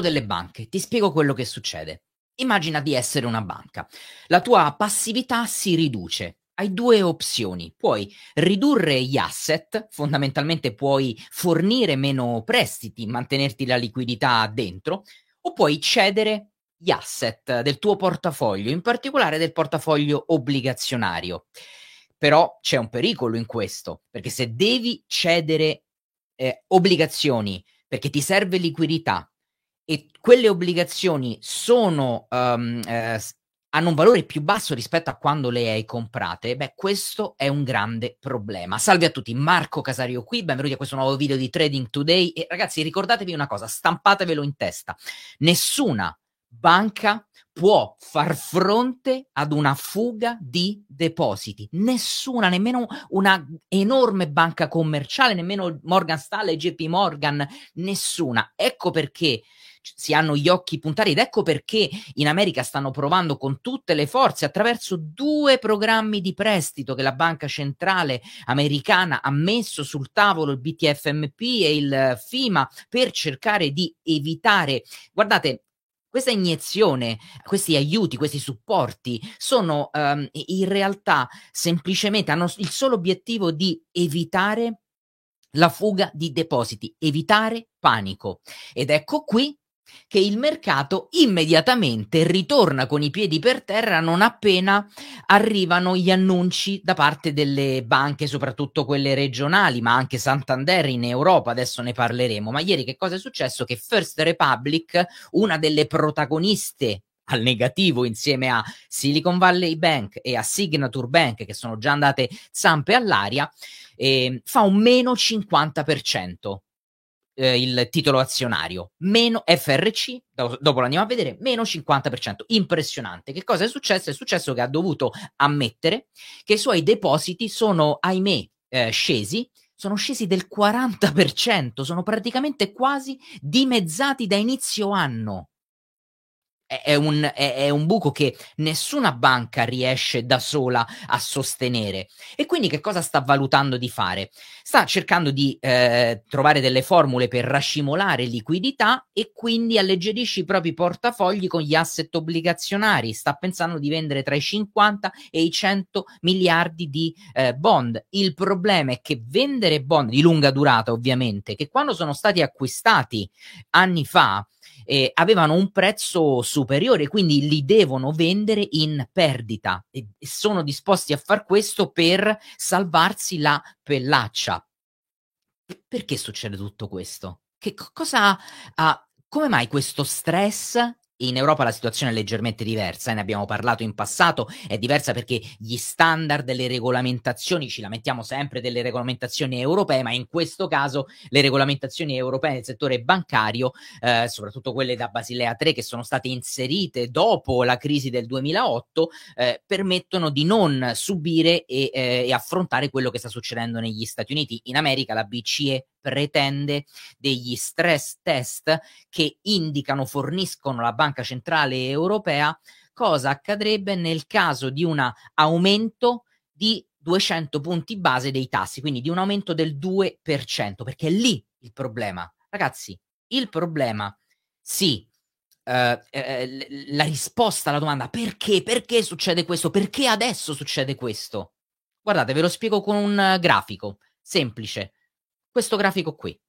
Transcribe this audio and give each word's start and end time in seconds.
crollo 0.00 0.08
delle 0.08 0.24
banche. 0.24 0.68
Ti 0.68 0.78
spiego 0.78 1.12
quello 1.12 1.34
che 1.34 1.44
succede. 1.44 2.04
Immagina 2.36 2.80
di 2.80 2.94
essere 2.94 3.26
una 3.26 3.42
banca. 3.42 3.86
La 4.26 4.40
tua 4.40 4.74
passività 4.76 5.46
si 5.46 5.74
riduce. 5.74 6.38
Hai 6.54 6.72
due 6.72 7.02
opzioni. 7.02 7.72
Puoi 7.76 8.12
ridurre 8.34 9.02
gli 9.02 9.16
asset, 9.16 9.86
fondamentalmente 9.90 10.74
puoi 10.74 11.16
fornire 11.30 11.96
meno 11.96 12.42
prestiti, 12.44 13.06
mantenerti 13.06 13.66
la 13.66 13.76
liquidità 13.76 14.50
dentro, 14.52 15.04
o 15.42 15.52
puoi 15.52 15.80
cedere 15.80 16.48
gli 16.76 16.90
asset 16.90 17.60
del 17.60 17.78
tuo 17.78 17.96
portafoglio, 17.96 18.70
in 18.70 18.80
particolare 18.80 19.38
del 19.38 19.52
portafoglio 19.52 20.24
obbligazionario. 20.28 21.46
Però 22.16 22.58
c'è 22.60 22.76
un 22.76 22.88
pericolo 22.88 23.36
in 23.36 23.46
questo, 23.46 24.02
perché 24.10 24.28
se 24.28 24.54
devi 24.54 25.02
cedere 25.06 25.84
eh, 26.36 26.64
obbligazioni 26.68 27.62
perché 27.90 28.08
ti 28.08 28.20
serve 28.20 28.58
liquidità 28.58 29.29
e 29.90 30.06
quelle 30.20 30.48
obbligazioni 30.48 31.36
sono, 31.40 32.28
um, 32.30 32.80
eh, 32.86 33.20
hanno 33.70 33.88
un 33.88 33.94
valore 33.96 34.22
più 34.22 34.40
basso 34.40 34.72
rispetto 34.72 35.10
a 35.10 35.16
quando 35.16 35.50
le 35.50 35.68
hai 35.68 35.84
comprate, 35.84 36.54
beh, 36.54 36.74
questo 36.76 37.34
è 37.36 37.48
un 37.48 37.64
grande 37.64 38.16
problema. 38.20 38.78
Salve 38.78 39.06
a 39.06 39.10
tutti, 39.10 39.34
Marco 39.34 39.80
Casario 39.80 40.22
qui, 40.22 40.44
benvenuti 40.44 40.74
a 40.74 40.76
questo 40.76 40.94
nuovo 40.94 41.16
video 41.16 41.36
di 41.36 41.50
Trading 41.50 41.90
Today 41.90 42.28
e 42.28 42.46
ragazzi 42.48 42.82
ricordatevi 42.82 43.34
una 43.34 43.48
cosa, 43.48 43.66
stampatevelo 43.66 44.44
in 44.44 44.54
testa, 44.54 44.96
nessuna 45.38 46.16
banca 46.50 47.24
può 47.52 47.94
far 47.98 48.36
fronte 48.36 49.28
ad 49.32 49.52
una 49.52 49.74
fuga 49.74 50.38
di 50.40 50.82
depositi. 50.86 51.68
Nessuna, 51.72 52.48
nemmeno 52.48 52.86
una 53.10 53.44
enorme 53.68 54.28
banca 54.28 54.68
commerciale, 54.68 55.34
nemmeno 55.34 55.78
Morgan 55.82 56.18
Stanley, 56.18 56.56
JP 56.56 56.80
Morgan, 56.82 57.46
nessuna. 57.74 58.52
Ecco 58.56 58.90
perché 58.90 59.42
si 59.82 60.12
hanno 60.12 60.36
gli 60.36 60.48
occhi 60.48 60.78
puntati 60.78 61.10
ed 61.10 61.18
ecco 61.18 61.42
perché 61.42 61.88
in 62.14 62.28
America 62.28 62.62
stanno 62.62 62.90
provando 62.90 63.36
con 63.36 63.60
tutte 63.60 63.94
le 63.94 64.06
forze 64.06 64.44
attraverso 64.44 64.96
due 64.98 65.58
programmi 65.58 66.20
di 66.20 66.34
prestito 66.34 66.94
che 66.94 67.02
la 67.02 67.12
banca 67.12 67.48
centrale 67.48 68.20
americana 68.44 69.22
ha 69.22 69.30
messo 69.30 69.82
sul 69.82 70.12
tavolo 70.12 70.52
il 70.52 70.60
BTFMP 70.60 71.40
e 71.40 71.76
il 71.76 72.22
FIMA 72.26 72.68
per 72.88 73.10
cercare 73.10 73.70
di 73.70 73.94
evitare 74.02 74.82
guardate 75.12 75.64
questa 76.10 76.32
iniezione, 76.32 77.18
questi 77.44 77.76
aiuti, 77.76 78.16
questi 78.16 78.40
supporti 78.40 79.20
sono 79.38 79.90
um, 79.92 80.28
in 80.32 80.68
realtà 80.68 81.28
semplicemente 81.52 82.32
hanno 82.32 82.52
il 82.56 82.68
solo 82.68 82.96
obiettivo 82.96 83.52
di 83.52 83.80
evitare 83.92 84.80
la 85.52 85.68
fuga 85.68 86.10
di 86.12 86.32
depositi, 86.32 86.94
evitare 86.98 87.68
panico. 87.78 88.40
Ed 88.72 88.90
ecco 88.90 89.22
qui 89.22 89.56
che 90.06 90.18
il 90.18 90.38
mercato 90.38 91.08
immediatamente 91.12 92.24
ritorna 92.24 92.86
con 92.86 93.02
i 93.02 93.10
piedi 93.10 93.38
per 93.38 93.62
terra 93.62 94.00
non 94.00 94.22
appena 94.22 94.86
arrivano 95.26 95.96
gli 95.96 96.10
annunci 96.10 96.80
da 96.82 96.94
parte 96.94 97.32
delle 97.32 97.84
banche, 97.84 98.26
soprattutto 98.26 98.84
quelle 98.84 99.14
regionali, 99.14 99.80
ma 99.80 99.94
anche 99.94 100.18
Santander 100.18 100.86
in 100.86 101.04
Europa, 101.04 101.50
adesso 101.50 101.82
ne 101.82 101.92
parleremo. 101.92 102.50
Ma 102.50 102.60
ieri 102.60 102.84
che 102.84 102.96
cosa 102.96 103.14
è 103.14 103.18
successo? 103.18 103.64
Che 103.64 103.76
First 103.76 104.18
Republic, 104.20 105.04
una 105.32 105.58
delle 105.58 105.86
protagoniste 105.86 107.02
al 107.30 107.42
negativo 107.42 108.04
insieme 108.04 108.48
a 108.48 108.62
Silicon 108.88 109.38
Valley 109.38 109.76
Bank 109.76 110.18
e 110.20 110.36
a 110.36 110.42
Signature 110.42 111.06
Bank 111.06 111.44
che 111.44 111.54
sono 111.54 111.78
già 111.78 111.92
andate 111.92 112.28
zampe 112.50 112.94
all'aria, 112.94 113.48
eh, 113.96 114.42
fa 114.44 114.62
un 114.62 114.76
meno 114.76 115.12
50% 115.12 116.56
eh, 117.34 117.60
il 117.60 117.88
titolo 117.90 118.18
azionario, 118.18 118.92
meno 118.98 119.42
FRC, 119.46 120.18
do- 120.30 120.58
dopo 120.60 120.80
l'andiamo 120.80 121.04
a 121.04 121.08
vedere, 121.08 121.36
meno 121.40 121.62
50%. 121.62 122.44
Impressionante. 122.48 123.32
Che 123.32 123.44
cosa 123.44 123.64
è 123.64 123.68
successo? 123.68 124.10
È 124.10 124.12
successo 124.12 124.52
che 124.52 124.60
ha 124.60 124.68
dovuto 124.68 125.12
ammettere 125.36 126.08
che 126.44 126.54
i 126.54 126.58
suoi 126.58 126.82
depositi 126.82 127.48
sono, 127.48 127.98
ahimè, 128.00 128.48
eh, 128.68 128.90
scesi 128.90 129.48
sono 129.80 129.94
scesi 129.94 130.26
del 130.26 130.46
40%, 130.46 131.80
sono 131.80 132.02
praticamente 132.02 132.70
quasi 132.70 133.18
dimezzati 133.40 134.26
da 134.26 134.36
inizio 134.36 134.90
anno 134.90 135.48
è 136.70 136.94
un, 136.94 137.28
è, 137.34 137.54
è 137.54 137.70
un, 137.70 137.86
buco 137.86 138.12
che 138.12 138.36
nessuna 138.56 139.10
banca 139.10 139.64
riesce 139.64 140.24
da 140.24 140.38
sola 140.38 140.86
a 141.06 141.18
sostenere. 141.18 142.06
E 142.36 142.46
quindi 142.46 142.68
che 142.68 142.78
cosa 142.78 143.02
sta 143.02 143.20
valutando 143.20 143.76
di 143.76 143.88
fare? 143.88 144.30
Sta 144.62 144.84
cercando 144.84 145.32
di 145.32 145.58
eh, 145.60 146.22
trovare 146.28 146.60
delle 146.60 146.82
formule 146.82 147.26
per 147.26 147.44
rascimolare 147.44 148.24
liquidità 148.24 149.08
e 149.12 149.32
quindi 149.34 149.78
alleggerisce 149.78 150.40
i 150.40 150.44
propri 150.44 150.72
portafogli 150.72 151.48
con 151.48 151.62
gli 151.62 151.74
asset 151.74 152.14
obbligazionari. 152.14 153.12
Sta 153.14 153.34
pensando 153.34 153.80
di 153.80 153.88
vendere 153.88 154.22
tra 154.22 154.36
i 154.36 154.40
50 154.40 155.10
e 155.30 155.42
i 155.42 155.50
100 155.50 156.04
miliardi 156.20 156.88
di 156.88 157.12
eh, 157.32 157.52
bond. 157.52 158.06
Il 158.10 158.32
problema 158.34 158.92
è 158.92 159.00
che 159.00 159.20
vendere 159.26 159.82
bond 159.82 160.10
di 160.10 160.20
lunga 160.20 160.52
durata, 160.52 160.92
ovviamente, 160.92 161.56
che 161.56 161.68
quando 161.68 161.94
sono 161.94 162.12
stati 162.12 162.42
acquistati 162.42 163.28
anni 163.70 164.04
fa, 164.04 164.46
eh, 164.84 165.10
avevano 165.14 165.54
un 165.54 165.70
prezzo 165.70 166.42
superiore, 166.42 167.08
quindi 167.08 167.48
li 167.48 167.64
devono 167.64 168.12
vendere 168.12 168.66
in 168.70 169.08
perdita 169.12 169.84
e 169.90 170.06
sono 170.18 170.62
disposti 170.62 171.12
a 171.12 171.16
far 171.16 171.44
questo 171.44 171.90
per 171.90 172.38
salvarsi 172.56 173.38
la 173.38 173.62
pellaccia. 173.82 174.64
Perché 175.86 176.16
succede 176.16 176.56
tutto 176.56 176.88
questo? 176.88 177.42
Che 177.58 177.74
cosa 177.92 178.38
ha, 178.74 179.08
come 179.28 179.48
mai 179.48 179.68
questo 179.68 180.02
stress 180.02 180.78
in 181.20 181.36
Europa 181.36 181.64
la 181.64 181.72
situazione 181.72 182.12
è 182.12 182.14
leggermente 182.14 182.64
diversa, 182.64 183.10
eh, 183.10 183.14
ne 183.14 183.20
abbiamo 183.20 183.44
parlato 183.44 183.82
in 183.82 183.94
passato, 183.94 184.48
è 184.66 184.78
diversa 184.78 185.12
perché 185.12 185.40
gli 185.58 185.76
standard 185.76 186.44
delle 186.44 186.68
regolamentazioni, 186.68 187.68
ci 187.68 187.80
lamentiamo 187.80 188.22
sempre 188.22 188.60
delle 188.60 188.82
regolamentazioni 188.82 189.60
europee, 189.60 190.02
ma 190.02 190.12
in 190.12 190.26
questo 190.28 190.68
caso 190.68 191.06
le 191.28 191.40
regolamentazioni 191.40 192.16
europee 192.16 192.52
nel 192.52 192.64
settore 192.64 193.02
bancario, 193.02 193.72
eh, 194.00 194.26
soprattutto 194.28 194.72
quelle 194.72 194.96
da 194.96 195.08
Basilea 195.08 195.54
3 195.54 195.72
che 195.72 195.82
sono 195.82 196.02
state 196.02 196.28
inserite 196.28 197.08
dopo 197.08 197.64
la 197.64 197.76
crisi 197.76 198.10
del 198.10 198.26
2008, 198.26 199.10
eh, 199.36 199.62
permettono 199.66 200.30
di 200.30 200.44
non 200.44 200.92
subire 200.94 201.64
e, 201.64 201.90
eh, 201.92 202.24
e 202.26 202.32
affrontare 202.32 202.88
quello 202.88 203.10
che 203.10 203.18
sta 203.18 203.28
succedendo 203.28 203.80
negli 203.80 204.04
Stati 204.04 204.32
Uniti. 204.32 204.60
In 204.64 204.76
America 204.76 205.14
la 205.14 205.24
BCE 205.24 205.86
pretende 206.00 206.84
degli 207.18 207.54
stress 207.56 208.18
test 208.22 208.78
che 209.08 209.38
indicano, 209.42 210.04
forniscono 210.06 210.80
la 210.80 210.92
Banca 210.92 211.22
Centrale 211.22 211.88
Europea 211.88 212.58
cosa 213.00 213.30
accadrebbe 213.30 213.94
nel 213.94 214.26
caso 214.26 214.68
di 214.68 214.84
un 214.84 215.02
aumento 215.34 216.24
di 216.52 216.86
200 216.98 217.58
punti 217.60 217.96
base 217.96 218.30
dei 218.30 218.46
tassi, 218.46 218.82
quindi 218.82 219.00
di 219.00 219.08
un 219.08 219.16
aumento 219.16 219.54
del 219.54 219.78
2%, 219.78 220.84
perché 220.84 221.06
è 221.06 221.10
lì 221.10 221.42
il 221.60 221.72
problema. 221.72 222.30
Ragazzi, 222.50 222.98
il 223.28 223.48
problema, 223.48 224.14
sì, 224.60 225.08
Uh, 225.62 226.00
eh, 226.10 226.66
la 226.88 227.04
risposta 227.04 227.68
alla 227.68 227.78
domanda 227.78 228.08
perché, 228.08 228.62
perché 228.62 229.02
succede 229.02 229.44
questo, 229.44 229.70
perché 229.70 230.06
adesso 230.08 230.54
succede 230.54 230.96
questo. 230.96 231.52
Guardate, 232.00 232.32
ve 232.32 232.40
lo 232.40 232.48
spiego 232.48 232.80
con 232.80 232.96
un 232.96 233.36
grafico 233.38 233.98
semplice 234.20 234.94
questo 235.50 235.76
grafico 235.76 236.14
qui. 236.14 236.40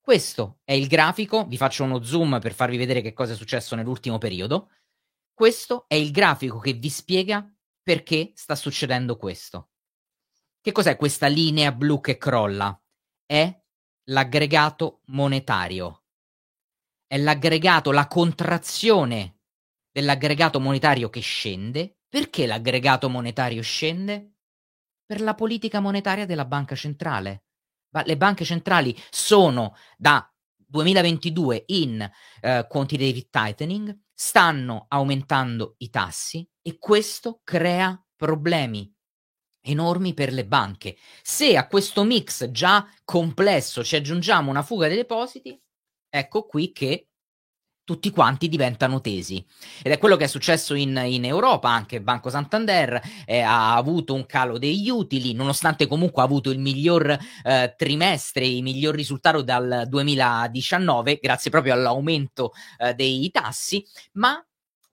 Questo 0.00 0.60
è 0.64 0.72
il 0.72 0.86
grafico, 0.86 1.44
vi 1.44 1.58
faccio 1.58 1.84
uno 1.84 2.02
zoom 2.02 2.40
per 2.40 2.54
farvi 2.54 2.78
vedere 2.78 3.02
che 3.02 3.12
cosa 3.12 3.34
è 3.34 3.36
successo 3.36 3.76
nell'ultimo 3.76 4.16
periodo. 4.16 4.70
Questo 5.34 5.84
è 5.86 5.94
il 5.94 6.10
grafico 6.10 6.58
che 6.58 6.72
vi 6.72 6.88
spiega 6.88 7.46
perché 7.82 8.32
sta 8.34 8.54
succedendo 8.54 9.16
questo. 9.16 9.70
Che 10.60 10.72
cos'è 10.72 10.96
questa 10.96 11.26
linea 11.26 11.72
blu 11.72 12.00
che 12.00 12.16
crolla? 12.16 12.80
È 13.24 13.54
l'aggregato 14.04 15.02
monetario. 15.06 16.04
È 17.06 17.18
l'aggregato, 17.18 17.92
la 17.92 18.06
contrazione 18.06 19.40
dell'aggregato 19.90 20.58
monetario 20.58 21.10
che 21.10 21.20
scende. 21.20 21.98
Perché 22.08 22.46
l'aggregato 22.46 23.10
monetario 23.10 23.60
scende? 23.60 24.36
Per 25.04 25.20
la 25.20 25.34
politica 25.34 25.80
monetaria 25.80 26.24
della 26.24 26.46
banca 26.46 26.74
centrale 26.74 27.47
le 28.04 28.16
banche 28.16 28.44
centrali 28.44 28.96
sono 29.10 29.76
da 29.96 30.30
2022 30.54 31.64
in 31.68 32.10
uh, 32.42 32.66
quantitative 32.68 33.28
tightening, 33.30 33.98
stanno 34.12 34.86
aumentando 34.88 35.74
i 35.78 35.88
tassi 35.90 36.46
e 36.60 36.78
questo 36.78 37.40
crea 37.44 38.00
problemi 38.16 38.92
enormi 39.62 40.14
per 40.14 40.32
le 40.32 40.46
banche. 40.46 40.96
Se 41.22 41.56
a 41.56 41.66
questo 41.66 42.04
mix 42.04 42.50
già 42.50 42.86
complesso 43.04 43.84
ci 43.84 43.96
aggiungiamo 43.96 44.50
una 44.50 44.62
fuga 44.62 44.88
dei 44.88 44.96
depositi, 44.96 45.60
ecco 46.08 46.46
qui 46.46 46.72
che 46.72 47.07
tutti 47.88 48.10
quanti 48.10 48.50
diventano 48.50 49.00
tesi. 49.00 49.42
Ed 49.82 49.90
è 49.92 49.96
quello 49.96 50.16
che 50.16 50.24
è 50.24 50.26
successo 50.26 50.74
in, 50.74 51.00
in 51.06 51.24
Europa, 51.24 51.70
anche 51.70 52.02
Banco 52.02 52.28
Santander 52.28 53.00
eh, 53.24 53.40
ha 53.40 53.74
avuto 53.76 54.12
un 54.12 54.26
calo 54.26 54.58
degli 54.58 54.90
utili, 54.90 55.32
nonostante 55.32 55.86
comunque 55.86 56.20
ha 56.20 56.26
avuto 56.26 56.50
il 56.50 56.58
miglior 56.58 57.16
eh, 57.42 57.74
trimestre, 57.78 58.46
il 58.46 58.62
miglior 58.62 58.94
risultato 58.94 59.40
dal 59.40 59.86
2019, 59.88 61.18
grazie 61.18 61.50
proprio 61.50 61.72
all'aumento 61.72 62.52
eh, 62.76 62.92
dei 62.92 63.30
tassi, 63.30 63.82
ma 64.12 64.38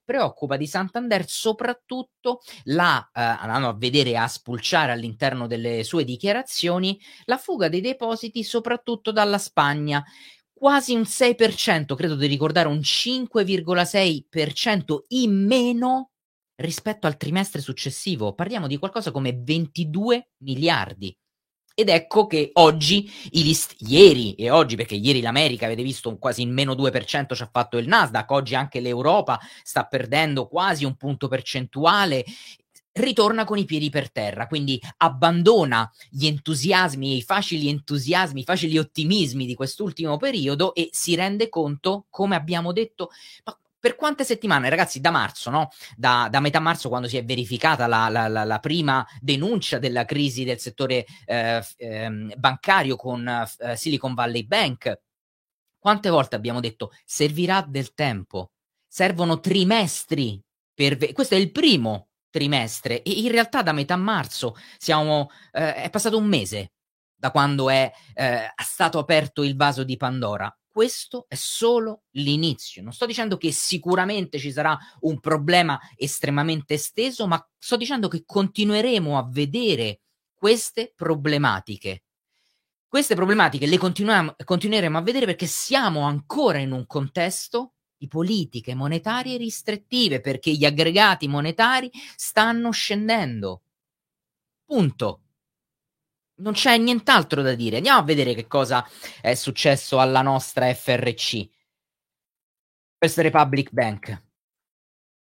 preoccupa 0.06 0.56
di 0.56 0.65
Santander 0.65 1.27
soprattutto 1.27 2.39
la, 2.65 3.06
eh, 3.13 3.21
andando 3.21 3.68
a 3.68 3.75
vedere 3.77 4.15
a 4.15 4.30
spulciare 4.30 4.94
all'interno 4.94 5.47
delle 5.47 5.83
sue 5.83 6.06
dichiarazioni, 6.06 6.97
la 7.25 7.38
fuga 7.38 7.68
dei 7.68 7.81
depositi 7.81 8.42
soprattutto 8.42 9.12
dalla 9.12 9.38
Spagna 9.38 10.01
quasi 10.57 10.96
un 10.96 11.02
6%, 11.02 11.96
credo 11.96 12.16
di 12.16 12.28
ricordare 12.28 12.69
un 12.69 12.80
5,6% 12.80 14.98
in 15.10 15.46
meno 15.46 16.12
rispetto 16.56 17.07
al 17.07 17.18
trimestre 17.18 17.62
successivo. 17.62 18.34
Parliamo 18.34 18.68
di 18.68 18.78
qualcosa 18.78 19.12
come 19.12 19.38
22 19.38 20.30
miliardi. 20.44 21.13
Ed 21.78 21.90
ecco 21.90 22.25
che 22.25 22.52
oggi, 22.54 23.12
i 23.31 23.44
list- 23.44 23.75
ieri 23.80 24.34
e 24.36 24.50
oggi, 24.50 24.78
perché 24.78 24.96
ieri 24.96 25.19
l'America, 25.19 25.66
avete 25.66 25.84
visto, 25.84 26.07
un 26.07 26.18
quasi 26.18 26.42
in 26.42 26.54
meno 26.54 26.74
2% 26.74 27.36
ci 27.36 27.44
ha 27.44 27.50
fatto 27.52 27.78
il 27.78 27.90
Nasdaq, 27.90 28.31
oggi 28.31 28.56
anche 28.56 28.80
l'Europa 28.80 29.38
sta 29.62 29.84
perdendo 29.84 30.48
quasi 30.48 30.86
un 30.86 30.96
punto 30.96 31.28
percentuale 31.28 32.24
ritorna 32.95 33.44
con 33.44 33.57
i 33.57 33.65
piedi 33.65 33.89
per 33.89 34.12
terra, 34.12 34.47
quindi 34.47 34.81
abbandona 34.97 35.89
gli 36.09 36.27
entusiasmi, 36.27 37.18
i 37.18 37.21
facili 37.21 37.68
entusiasmi, 37.68 38.42
i 38.42 38.44
facili 38.44 38.77
ottimismi 38.77 39.45
di 39.45 39.53
quest'ultimo 39.53 40.18
periodo 40.18 40.74
e 40.74 40.89
si 40.92 41.15
rende 41.15 41.50
conto, 41.50 42.06
come 42.09 42.36
abbiamo 42.36 42.71
detto, 42.71 43.09
per 43.77 43.95
quante 43.95 44.24
settimane, 44.24 44.69
ragazzi, 44.69 45.00
da 45.00 45.12
marzo, 45.12 45.50
no? 45.50 45.69
Da, 45.95 46.27
da 46.31 46.39
metà 46.39 46.59
marzo, 46.59 46.89
quando 46.89 47.07
si 47.07 47.18
è 47.18 47.25
verificata 47.25 47.86
la, 47.86 48.07
la, 48.09 48.27
la, 48.27 48.44
la, 48.44 48.59
prima 48.59 49.06
denuncia 49.19 49.77
della 49.77 50.06
crisi 50.06 50.44
del 50.44 50.59
settore 50.59 51.06
eh, 51.25 51.63
eh, 51.77 52.09
bancario 52.36 52.95
con 52.95 53.27
eh, 53.27 53.75
Silicon 53.75 54.13
Valley 54.13 54.47
Bank, 54.47 55.01
quante 55.77 56.09
volte 56.09 56.36
abbiamo 56.36 56.62
detto 56.62 56.92
servirà 57.03 57.63
del 57.68 57.94
tempo, 57.94 58.53
servono 58.88 59.39
trimestri 59.39 60.42
per... 60.74 60.97
Ve- 60.97 61.13
questo 61.13 61.36
è 61.36 61.38
il 61.38 61.51
primo 61.51 62.07
trimestre 62.35 63.01
e 63.01 63.11
in 63.11 63.31
realtà 63.31 63.61
da 63.61 63.71
metà 63.71 63.95
marzo 63.95 64.57
siamo, 64.77 65.29
eh, 65.53 65.75
è 65.75 65.89
passato 65.89 66.17
un 66.17 66.25
mese 66.25 66.73
da 67.15 67.31
quando 67.31 67.69
è 67.69 67.89
eh, 68.13 68.53
stato 68.61 68.99
aperto 68.99 69.41
il 69.41 69.55
vaso 69.55 69.85
di 69.85 69.95
Pandora. 69.95 70.53
Questo 70.67 71.27
è 71.29 71.35
solo 71.35 72.01
l'inizio. 72.11 72.83
Non 72.83 72.91
sto 72.91 73.05
dicendo 73.05 73.37
che 73.37 73.53
sicuramente 73.53 74.37
ci 74.37 74.51
sarà 74.51 74.77
un 75.01 75.21
problema 75.21 75.79
estremamente 75.95 76.73
esteso, 76.73 77.25
ma 77.25 77.41
sto 77.57 77.77
dicendo 77.77 78.09
che 78.09 78.23
continueremo 78.25 79.17
a 79.17 79.25
vedere 79.31 80.01
queste 80.33 80.91
problematiche. 80.93 82.03
Queste 82.85 83.15
problematiche 83.15 83.65
le 83.65 83.77
continueremo 83.77 84.97
a 84.97 85.01
vedere 85.01 85.25
perché 85.25 85.45
siamo 85.45 86.01
ancora 86.01 86.57
in 86.57 86.73
un 86.73 86.85
contesto 86.85 87.75
di 88.06 88.07
politiche 88.07 88.75
monetarie 88.75 89.38
restrittive 89.38 90.22
perché 90.22 90.52
gli 90.52 90.66
aggregati 90.66 91.28
monetari 91.28 91.90
stanno 92.16 92.69
scendendo. 92.72 93.63
Punto. 94.63 95.22
Non 96.38 96.54
c'è 96.54 96.78
nient'altro 96.78 97.42
da 97.42 97.56
dire. 97.56 97.78
Andiamo 97.78 98.00
a 98.00 98.04
vedere 98.04 98.34
che 98.34 98.46
cosa 98.48 98.88
è 99.22 99.34
successo 99.36 100.00
alla 100.00 100.22
nostra 100.22 100.72
FRC. 100.74 101.50
First 102.98 103.18
Republic 103.19 103.72
Bank. 103.72 104.24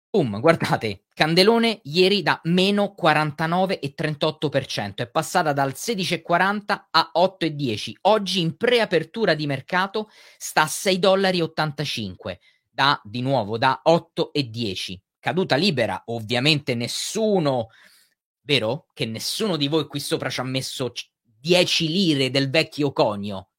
Boom, 0.10 0.40
guardate, 0.40 1.06
Candelone 1.12 1.80
ieri 1.86 2.22
da 2.22 2.40
meno 2.44 2.94
49,38%, 3.00 4.96
è 4.98 5.10
passata 5.10 5.54
dal 5.54 5.72
16,40 5.72 6.86
a 6.92 7.12
8,10. 7.16 7.94
Oggi 8.02 8.40
in 8.40 8.56
preapertura 8.56 9.34
di 9.34 9.48
mercato 9.48 10.12
sta 10.38 10.62
a 10.62 10.66
6,85 10.66 11.00
dollari 11.00 11.40
da 12.74 13.00
di 13.04 13.22
nuovo 13.22 13.58
da 13.58 13.82
8 13.84 14.34
e 14.34 14.50
10. 14.50 15.02
Caduta 15.20 15.56
libera, 15.56 16.02
ovviamente 16.08 16.74
nessuno, 16.76 17.68
vero? 18.42 18.88
Che 18.94 19.06
nessuno 19.06 19.56
di 19.56 19.68
voi 19.68 19.88
qui 19.88 20.00
sopra 20.00 20.30
ci 20.30 20.40
ha 20.40 20.44
messo 20.44 20.92
10 21.24 21.88
lire 21.88 22.30
del 22.30 22.50
vecchio 22.50 22.92
conio 22.92 23.53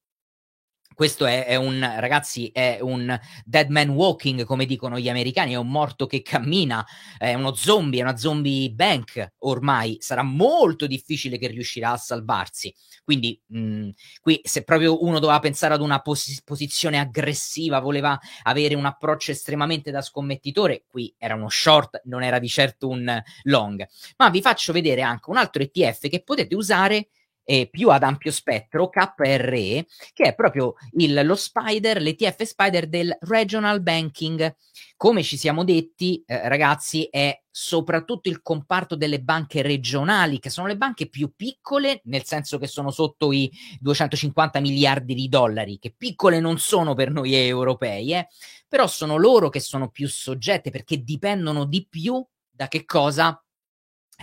questo 0.95 1.27
è, 1.27 1.45
è, 1.45 1.57
un, 1.57 1.81
ragazzi, 1.99 2.49
è 2.53 2.79
un 2.81 3.19
dead 3.45 3.69
man 3.69 3.91
walking, 3.91 4.45
come 4.45 4.65
dicono 4.65 4.99
gli 4.99 5.09
americani, 5.09 5.53
è 5.53 5.57
un 5.57 5.69
morto 5.69 6.07
che 6.07 6.23
cammina, 6.23 6.85
è 7.19 7.35
uno 7.35 7.55
zombie, 7.55 8.01
è 8.01 8.03
una 8.03 8.17
zombie 8.17 8.71
bank 8.71 9.35
ormai, 9.39 9.97
sarà 10.01 10.23
molto 10.23 10.87
difficile 10.87 11.39
che 11.39 11.49
riuscirà 11.49 11.93
a 11.93 11.97
salvarsi. 11.97 12.75
Quindi, 13.03 13.41
mh, 13.47 13.91
qui 14.21 14.41
se 14.43 14.65
proprio 14.65 15.05
uno 15.05 15.19
doveva 15.19 15.41
pensare 15.41 15.75
ad 15.75 15.81
una 15.81 16.01
pos- 16.01 16.43
posizione 16.45 16.99
aggressiva, 16.99 17.81
voleva 17.81 18.19
avere 18.43 18.75
un 18.75 18.87
approccio 18.87 19.31
estremamente 19.31 19.91
da 19.91 20.01
scommettitore, 20.01 20.85
qui 20.89 21.15
era 21.19 21.35
uno 21.35 21.49
short, 21.49 22.03
non 22.05 22.23
era 22.23 22.39
di 22.39 22.49
certo 22.49 22.89
un 22.89 23.23
long. 23.43 23.87
Ma 24.17 24.31
vi 24.31 24.41
faccio 24.41 24.73
vedere 24.73 25.03
anche 25.03 25.31
un 25.31 25.37
altro 25.37 25.63
ETF 25.63 26.09
che 26.09 26.23
potete 26.23 26.55
usare 26.55 27.09
eh, 27.45 27.69
più 27.71 27.91
ad 27.91 28.03
ampio 28.03 28.33
spettro, 28.33 28.89
KRE, 28.89 29.87
che 30.13 30.25
è 30.25 30.35
proprio 30.35 30.75
il, 30.93 31.21
lo 31.25 31.35
spider, 31.35 32.01
l'ETF 32.01 32.43
spider 32.43 32.89
del 32.89 33.17
regional 33.21 33.83
banking. 33.83 34.57
Come 34.97 35.23
ci 35.23 35.37
siamo 35.37 35.65
detti, 35.65 36.23
eh, 36.27 36.49
ragazzi, 36.49 37.05
è 37.11 37.39
soprattutto 37.51 38.29
il 38.29 38.43
comparto 38.43 38.97
delle 38.97 39.21
banche 39.21 39.63
regionali, 39.63 40.41
che 40.41 40.51
sono 40.51 40.67
le 40.67 40.77
banche 40.77 41.09
più 41.09 41.33
piccole, 41.37 42.01
nel 42.05 42.25
senso 42.25 42.59
che 42.59 42.67
sono 42.67 42.91
sotto 42.91 43.31
i 43.31 43.51
250 43.79 44.61
miliardi 44.61 45.15
di 45.15 45.29
dollari, 45.29 45.79
che 45.79 45.95
piccole 45.97 46.41
non 46.41 46.59
sono 46.59 46.95
per 46.95 47.11
noi 47.11 47.35
europei, 47.35 48.15
eh, 48.15 48.29
però 48.67 48.87
sono 48.87 49.17
loro 49.17 49.51
che 49.51 49.61
sono 49.61 49.91
più 49.91 50.09
soggette 50.09 50.71
perché 50.71 51.03
dipendono 51.03 51.65
di 51.65 51.87
più 51.89 52.25
da 52.51 52.69
che 52.69 52.85
cosa 52.85 53.44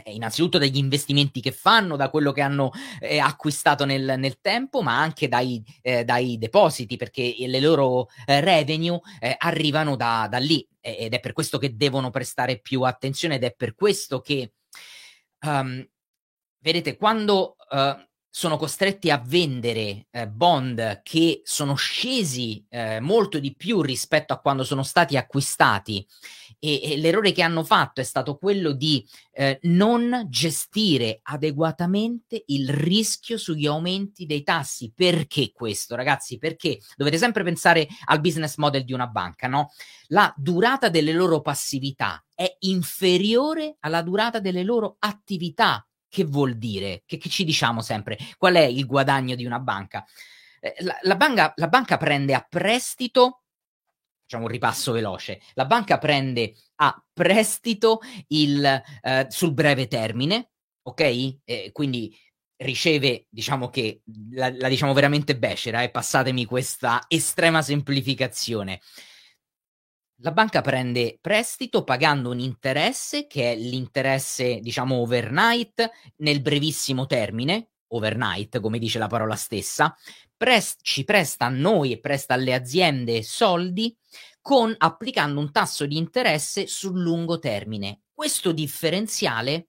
innanzitutto 0.06 0.58
dagli 0.58 0.78
investimenti 0.78 1.42
che 1.42 1.52
fanno, 1.52 1.96
da 1.96 2.10
quello 2.10 2.32
che 2.32 2.42
hanno 2.42 2.72
eh, 3.00 3.20
acquistato 3.20 3.86
nel, 3.86 4.16
nel, 4.18 4.40
tempo, 4.40 4.82
ma 4.82 5.00
anche 5.00 5.28
dai, 5.28 5.64
eh, 5.82 6.04
dai 6.04 6.38
depositi, 6.38 6.98
perché 6.98 7.36
le 7.38 7.60
loro 7.60 8.08
eh, 8.26 8.40
revenue 8.40 9.00
eh, 9.20 9.36
arrivano 9.38 9.96
da, 9.96 10.28
da, 10.30 10.38
lì. 10.38 10.68
Ed 10.80 11.14
è 11.14 11.20
per 11.20 11.34
questo 11.34 11.60
che 11.60 11.76
devono 11.76 12.10
prestare 12.10 12.60
più 12.60 12.82
attenzione 12.82 13.36
ed 13.36 13.44
è 13.44 13.54
per 13.54 13.76
questo 13.76 14.20
che, 14.20 14.54
um, 15.46 15.88
vedete, 16.60 16.98
quando 16.98 17.56
uh, 17.70 18.04
sono 18.34 18.56
costretti 18.56 19.12
a 19.12 19.22
vendere 19.24 20.08
eh, 20.10 20.28
bond 20.28 21.02
che 21.04 21.42
sono 21.44 21.76
scesi 21.76 22.66
eh, 22.70 23.02
molto 23.02 23.40
di 23.40 23.54
più 23.54 23.82
rispetto 23.82 24.32
a 24.32 24.40
quando 24.40 24.64
sono 24.64 24.84
stati 24.84 25.18
acquistati 25.18 26.08
e, 26.64 26.92
e 26.92 26.98
l'errore 26.98 27.32
che 27.32 27.42
hanno 27.42 27.64
fatto 27.64 28.02
è 28.02 28.04
stato 28.04 28.38
quello 28.38 28.72
di 28.72 29.06
eh, 29.34 29.58
non 29.64 30.28
gestire 30.30 31.20
adeguatamente 31.24 32.44
il 32.48 32.70
rischio 32.70 33.40
sugli 33.40 33.66
aumenti 33.66 34.28
dei 34.28 34.44
tassi. 34.44 34.94
Perché 34.96 35.52
questo, 35.52 35.96
ragazzi? 35.96 36.38
Perché 36.38 36.80
dovete 36.96 37.18
sempre 37.18 37.44
pensare 37.44 37.88
al 38.06 38.22
business 38.22 38.58
model 38.58 38.84
di 38.84 38.94
una 38.94 39.08
banca, 39.08 39.48
no? 39.48 39.72
La 40.10 40.32
durata 40.38 40.90
delle 40.90 41.14
loro 41.14 41.42
passività 41.42 42.24
è 42.36 42.58
inferiore 42.60 43.78
alla 43.80 44.04
durata 44.04 44.40
delle 44.40 44.64
loro 44.64 44.98
attività 45.00 45.84
che 46.08 46.26
vuol 46.26 46.58
dire? 46.58 47.04
Che, 47.06 47.18
che 47.18 47.30
ci 47.30 47.44
diciamo 47.46 47.82
sempre? 47.82 48.18
Qual 48.38 48.54
è 48.54 48.64
il 48.64 48.86
guadagno 48.86 49.34
di 49.34 49.46
una 49.46 49.60
banca? 49.60 50.06
Eh, 50.60 50.76
la, 50.80 50.96
la, 51.04 51.16
banca, 51.16 51.54
la 51.56 51.70
banca 51.70 51.98
prende 51.98 52.34
a 52.34 52.46
prestito 52.48 53.41
facciamo 54.32 54.44
un 54.46 54.52
ripasso 54.52 54.94
veloce. 54.94 55.42
La 55.56 55.66
banca 55.66 55.98
prende 55.98 56.54
a 56.76 57.04
prestito 57.12 58.00
il, 58.28 58.64
eh, 59.02 59.28
sul 59.30 59.54
breve 59.54 59.88
termine, 59.88 60.52
ok? 60.84 61.02
Eh, 61.44 61.70
quindi 61.74 62.16
riceve, 62.56 63.26
diciamo 63.30 63.70
che 63.70 64.04
la, 64.32 64.50
la 64.56 64.70
diciamo 64.70 64.94
veramente 64.94 65.38
becera, 65.38 65.82
eh, 65.82 65.92
passatemi 65.92 66.46
questa 66.46 67.04
estrema 67.10 67.62
semplificazione. 67.62 68.80
La 70.24 70.32
banca 70.32 70.62
prende 70.62 71.18
prestito 71.20 71.84
pagando 71.84 72.30
un 72.30 72.40
interesse 72.40 73.28
che 73.28 73.52
è 73.52 73.56
l'interesse, 73.56 74.60
diciamo, 74.60 74.96
overnight 74.96 75.90
nel 76.18 76.42
brevissimo 76.42 77.06
termine, 77.06 77.72
overnight, 77.88 78.62
come 78.62 78.78
dice 78.78 79.00
la 79.00 79.08
parola 79.08 79.36
stessa, 79.36 79.94
pres- 80.42 80.78
ci 80.82 81.04
presta 81.04 81.46
a 81.46 81.50
noi 81.50 81.92
e 81.92 82.00
presta 82.00 82.34
alle 82.34 82.56
aziende 82.56 83.22
soldi 83.22 83.96
con 84.42 84.74
applicando 84.76 85.40
un 85.40 85.52
tasso 85.52 85.86
di 85.86 85.98
interesse 85.98 86.66
sul 86.66 87.00
lungo 87.00 87.38
termine. 87.38 88.06
Questo 88.12 88.52
differenziale 88.52 89.68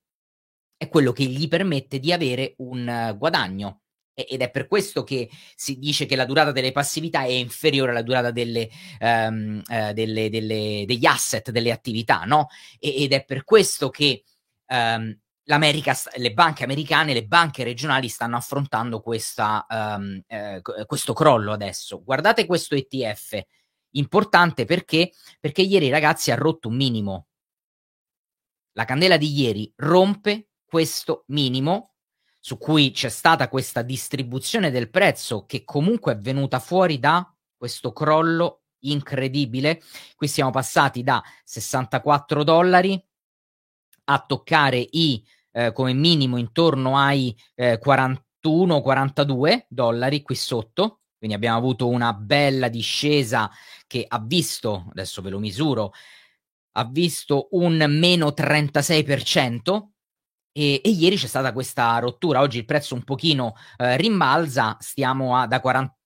è 0.79 0.88
quello 0.88 1.12
che 1.12 1.25
gli 1.25 1.47
permette 1.47 1.99
di 1.99 2.11
avere 2.11 2.55
un 2.59 2.88
uh, 2.88 3.19
guadagno 3.19 3.83
ed 4.14 4.41
è 4.41 4.50
per 4.50 4.67
questo 4.67 5.05
che 5.05 5.29
si 5.55 5.79
dice 5.79 6.07
che 6.07 6.17
la 6.17 6.25
durata 6.25 6.52
delle 6.52 6.73
passività 6.73 7.23
è 7.23 7.33
inferiore 7.33 7.91
alla 7.91 8.02
durata 8.02 8.31
delle, 8.31 8.71
um, 9.00 9.61
uh, 9.67 9.93
delle, 9.93 10.31
delle, 10.31 10.85
degli 10.87 11.05
asset, 11.05 11.50
delle 11.50 11.71
attività, 11.71 12.25
no? 12.25 12.47
Ed 12.79 13.12
è 13.12 13.25
per 13.26 13.45
questo 13.45 13.91
che 13.91 14.25
um, 14.69 15.14
le 15.45 16.33
banche 16.33 16.65
americane, 16.65 17.13
le 17.13 17.27
banche 17.27 17.65
regionali 17.65 18.09
stanno 18.09 18.37
affrontando 18.37 19.01
questa, 19.01 19.67
um, 19.69 20.21
eh, 20.27 20.61
questo 20.87 21.13
crollo 21.13 21.53
adesso. 21.53 22.03
Guardate 22.03 22.47
questo 22.47 22.75
ETF, 22.75 23.41
importante 23.93 24.65
perché? 24.65 25.13
Perché 25.41 25.63
ieri 25.63 25.91
ragazzi 25.91 26.31
ha 26.31 26.37
rotto 26.37 26.69
un 26.69 26.77
minimo. 26.77 27.27
La 28.73 28.85
candela 28.85 29.17
di 29.17 29.33
ieri 29.33 29.73
rompe 29.77 30.49
questo 30.65 31.25
minimo 31.29 31.95
su 32.39 32.59
cui 32.59 32.91
c'è 32.91 33.09
stata 33.09 33.49
questa 33.49 33.83
distribuzione 33.83 34.71
del 34.71 34.91
prezzo 34.91 35.45
che 35.45 35.65
comunque 35.65 36.15
è 36.15 36.17
venuta 36.17 36.59
fuori 36.59 36.99
da 36.99 37.33
questo 37.57 37.93
crollo 37.93 38.63
incredibile. 38.81 39.81
Qui 40.17 40.27
siamo 40.27 40.51
passati 40.51 41.03
da 41.03 41.23
64 41.45 42.43
dollari 42.43 43.01
a 44.12 44.25
toccare 44.26 44.87
i 44.90 45.23
eh, 45.52 45.73
come 45.73 45.92
minimo 45.92 46.37
intorno 46.38 46.97
ai 46.97 47.37
eh, 47.54 47.81
41-42 47.85 49.66
dollari 49.69 50.23
qui 50.23 50.35
sotto. 50.35 51.00
Quindi 51.19 51.37
abbiamo 51.37 51.59
avuto 51.59 51.88
una 51.88 52.12
bella 52.14 52.69
discesa 52.69 53.50
che 53.87 54.04
ha 54.09 54.19
visto, 54.19 54.87
adesso 54.90 55.23
ve 55.23 55.31
lo 55.31 55.38
misuro, 55.38 55.92
ha 56.73 56.85
visto 56.85 57.49
un 57.52 57.85
meno 57.88 58.28
36%, 58.28 59.90
e, 60.54 60.81
e, 60.85 60.88
ieri 60.90 61.16
c'è 61.16 61.26
stata 61.26 61.52
questa 61.52 61.99
rottura. 61.99 62.40
Oggi 62.40 62.59
il 62.59 62.64
prezzo 62.64 62.95
un 62.95 63.04
pochino 63.04 63.54
eh, 63.76 63.97
rimbalza, 63.97 64.76
stiamo 64.81 65.37
a, 65.37 65.47
da 65.47 65.61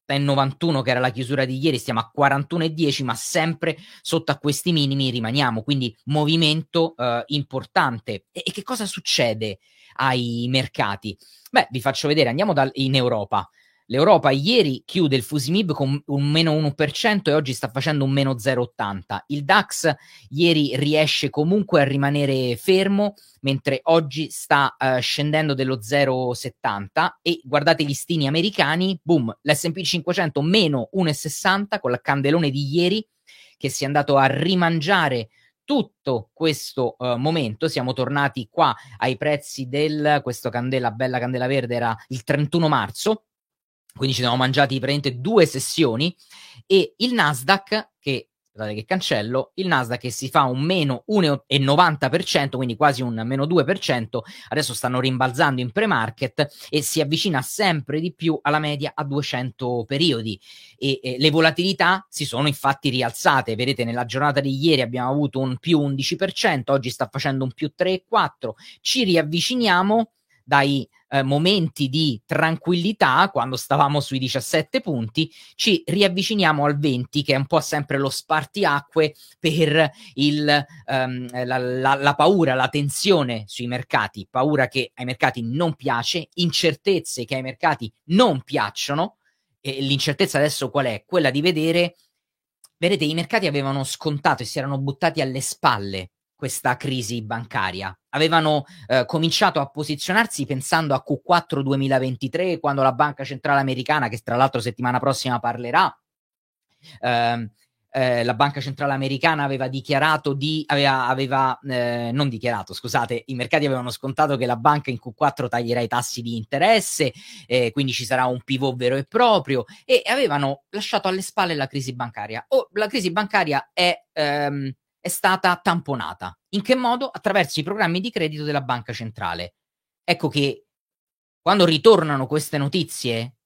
40,91 0.09 0.83
che 0.83 0.91
era 0.91 1.01
la 1.01 1.11
chiusura 1.11 1.45
di 1.45 1.59
ieri, 1.59 1.79
stiamo 1.79 2.01
a 2.01 2.11
41,10, 2.17 3.05
ma 3.05 3.15
sempre 3.15 3.77
sotto 4.01 4.33
a 4.33 4.39
questi 4.39 4.73
minimi 4.73 5.11
rimaniamo. 5.11 5.63
Quindi 5.63 5.97
movimento 6.05 6.95
eh, 6.97 7.25
importante. 7.29 8.27
E, 8.33 8.43
e, 8.45 8.53
che 8.53 8.63
cosa 8.63 8.87
succede 8.87 9.59
ai 9.97 10.47
mercati? 10.49 11.17
Beh, 11.51 11.69
vi 11.71 11.81
faccio 11.81 12.09
vedere, 12.09 12.29
andiamo 12.29 12.53
dal, 12.53 12.71
in 12.75 12.95
Europa. 12.95 13.49
L'Europa 13.89 14.33
ieri 14.33 14.83
chiude 14.85 15.15
il 15.15 15.23
Fusimib 15.23 15.71
con 15.73 16.03
un 16.07 16.29
meno 16.29 16.53
1% 16.55 17.21
e 17.23 17.33
oggi 17.35 17.53
sta 17.53 17.71
facendo 17.73 18.03
un 18.03 18.11
meno 18.11 18.33
0,80. 18.33 19.19
Il 19.29 19.45
DAX 19.45 19.95
ieri 20.31 20.75
riesce 20.75 21.31
comunque 21.31 21.83
a 21.83 21.85
rimanere 21.85 22.57
fermo, 22.57 23.15
mentre 23.43 23.79
oggi 23.85 24.29
sta 24.31 24.75
uh, 24.77 24.99
scendendo 24.99 25.55
dello 25.55 25.77
0,70 25.77 27.11
e 27.23 27.41
guardate 27.45 27.85
i 27.85 27.87
listini 27.87 28.27
americani, 28.27 28.99
boom, 29.01 29.33
l'S&P 29.43 29.81
500 29.81 30.43
meno 30.43 30.89
1,60 30.93 31.79
con 31.79 31.93
il 31.93 32.01
candelone 32.03 32.51
di 32.51 32.75
ieri 32.75 33.07
che 33.57 33.69
si 33.69 33.85
è 33.85 33.87
andato 33.87 34.17
a 34.17 34.27
rimangiare 34.27 35.29
tutto 35.63 36.31
questo 36.33 36.97
uh, 36.99 37.15
momento. 37.15 37.69
Siamo 37.69 37.93
tornati 37.93 38.49
qua 38.51 38.75
ai 38.99 39.17
prezzi 39.17 39.69
del 39.69 40.19
questo 40.25 40.51
candela 40.51 40.91
bella 40.91 41.21
candela 41.21 41.47
verde 41.47 41.77
era 41.77 41.97
il 42.09 42.25
31 42.25 42.69
marzo 42.69 43.27
quindi 43.97 44.15
ci 44.15 44.21
siamo 44.21 44.37
mangiati 44.37 44.79
praticamente 44.79 45.21
due 45.21 45.47
sessioni 45.47 46.15
e 46.67 46.95
il 46.99 47.15
Nasdaq 47.15 47.91
che 47.99 48.29
Guardate 48.57 48.81
che 48.81 48.87
cancello, 48.87 49.51
il 49.57 49.67
Nasdaq 49.67 50.01
che 50.01 50.11
si 50.11 50.31
fa 50.31 50.45
un 50.45 50.63
meno 50.63 51.05
1,90%, 51.09 52.57
quindi 52.57 52.75
quasi 52.75 53.03
un 53.03 53.23
meno 53.27 53.45
2%, 53.45 54.19
adesso 54.49 54.73
stanno 54.73 54.99
rimbalzando 54.99 55.61
in 55.61 55.71
pre-market 55.73 56.49
e 56.71 56.81
si 56.81 57.03
avvicina 57.03 57.43
sempre 57.43 58.01
di 58.01 58.15
più 58.15 58.39
alla 58.41 58.59
media 58.59 58.93
a 58.95 59.05
200 59.05 59.85
periodi. 59.87 60.41
E, 60.79 61.01
e 61.03 61.17
le 61.19 61.31
volatilità 61.31 62.07
si 62.09 62.25
sono 62.25 62.49
infatti 62.49 62.89
rialzate, 62.89 63.55
vedete 63.57 63.85
nella 63.85 64.07
giornata 64.07 64.41
di 64.41 64.59
ieri 64.59 64.81
abbiamo 64.81 65.11
avuto 65.11 65.39
un 65.39 65.59
più 65.59 65.79
11%, 65.79 66.63
oggi 66.69 66.89
sta 66.89 67.11
facendo 67.13 67.45
un 67.45 67.53
più 67.53 67.73
3,4%, 67.77 68.53
ci 68.81 69.05
riavviciniamo 69.05 70.13
dai 70.43 70.89
eh, 71.09 71.23
momenti 71.23 71.89
di 71.89 72.21
tranquillità, 72.25 73.29
quando 73.33 73.57
stavamo 73.57 74.01
sui 74.01 74.19
17 74.19 74.81
punti, 74.81 75.33
ci 75.55 75.83
riavviciniamo 75.87 76.65
al 76.65 76.79
20, 76.79 77.23
che 77.23 77.35
è 77.35 77.37
un 77.37 77.47
po' 77.47 77.61
sempre 77.61 77.99
lo 77.99 78.11
spartiacque 78.11 79.15
per 79.39 79.91
il, 80.15 80.65
um, 80.87 81.29
la, 81.45 81.59
la, 81.59 81.95
la 81.95 82.15
paura, 82.15 82.55
la 82.55 82.69
tensione 82.69 83.45
sui 83.47 83.67
mercati, 83.67 84.27
paura 84.31 84.69
che 84.69 84.93
ai 84.95 85.05
mercati 85.05 85.43
non 85.43 85.75
piace, 85.75 86.29
incertezze 86.35 87.25
che 87.25 87.37
ai 87.37 87.43
mercati 87.43 87.93
non 88.07 88.43
piacciono. 88.43 89.17
E 89.61 89.81
l'incertezza 89.81 90.39
adesso 90.39 90.71
qual 90.71 90.87
è? 90.87 91.05
Quella 91.05 91.31
di 91.31 91.41
vedere 91.41 91.97
Vedete, 92.79 93.07
i 93.07 93.15
mercati 93.15 93.47
avevano 93.47 93.85
scontato 93.85 94.43
e 94.43 94.47
si 94.47 94.59
erano 94.59 94.79
buttati 94.79 95.23
alle 95.23 95.41
spalle 95.41 96.11
questa 96.37 96.77
crisi 96.77 97.23
bancaria. 97.23 97.97
Avevano 98.11 98.65
eh, 98.87 99.05
cominciato 99.07 99.59
a 99.61 99.67
posizionarsi 99.67 100.47
pensando 100.47 100.95
a 100.95 101.03
Q4 101.07 101.61
2023, 101.61 102.61
quando 102.61 102.83
la 102.83 102.93
Banca 102.93 103.25
Centrale 103.25 103.61
Americana, 103.61 104.09
che 104.09 104.19
tra 104.19 104.37
l'altro 104.37 104.61
settimana 104.61 105.01
prossima 105.01 105.41
parlerà, 105.41 105.93
eh, 107.01 107.51
eh, 107.97 108.25
la 108.25 108.35
Banca 108.35 108.61
Centrale 108.61 108.93
Americana 108.93 109.43
aveva 109.43 109.69
dichiarato 109.69 110.35
di, 110.35 110.63
aveva, 110.67 111.07
aveva 111.07 111.59
eh, 111.67 112.11
non 112.13 112.29
dichiarato, 112.29 112.75
scusate, 112.75 113.23
i 113.27 113.35
mercati 113.35 113.65
avevano 113.65 113.89
scontato 113.89 114.37
che 114.37 114.45
la 114.45 114.57
banca 114.57 114.91
in 114.91 114.99
Q4 115.03 115.49
taglierà 115.49 115.81
i 115.81 115.89
tassi 115.89 116.21
di 116.21 116.37
interesse, 116.37 117.13
eh, 117.47 117.71
quindi 117.73 117.93
ci 117.93 118.05
sarà 118.05 118.27
un 118.27 118.43
pivot 118.43 118.77
vero 118.77 118.97
e 118.97 119.05
proprio, 119.05 119.65
e 119.87 120.03
avevano 120.05 120.65
lasciato 120.69 121.09
alle 121.09 121.23
spalle 121.23 121.55
la 121.55 121.67
crisi 121.67 121.95
bancaria. 121.95 122.45
Oh, 122.49 122.69
la 122.73 122.87
crisi 122.87 123.11
bancaria 123.11 123.71
è... 123.73 123.99
Ehm, 124.13 124.75
è 125.07 125.09
stata 125.09 125.55
tamponata. 125.57 126.37
In 126.51 126.63
che 126.63 126.75
modo? 126.75 127.07
Attraverso 127.09 127.61
i 127.61 127.63
programmi 127.63 128.01
di 128.01 128.11
credito 128.11 128.43
della 128.43 128.61
banca 128.61 128.93
centrale. 128.93 129.55
Ecco 130.03 130.29
che 130.29 130.67
quando 131.41 131.65
ritornano 131.65 132.27
queste 132.27 132.59
notizie 132.59 133.37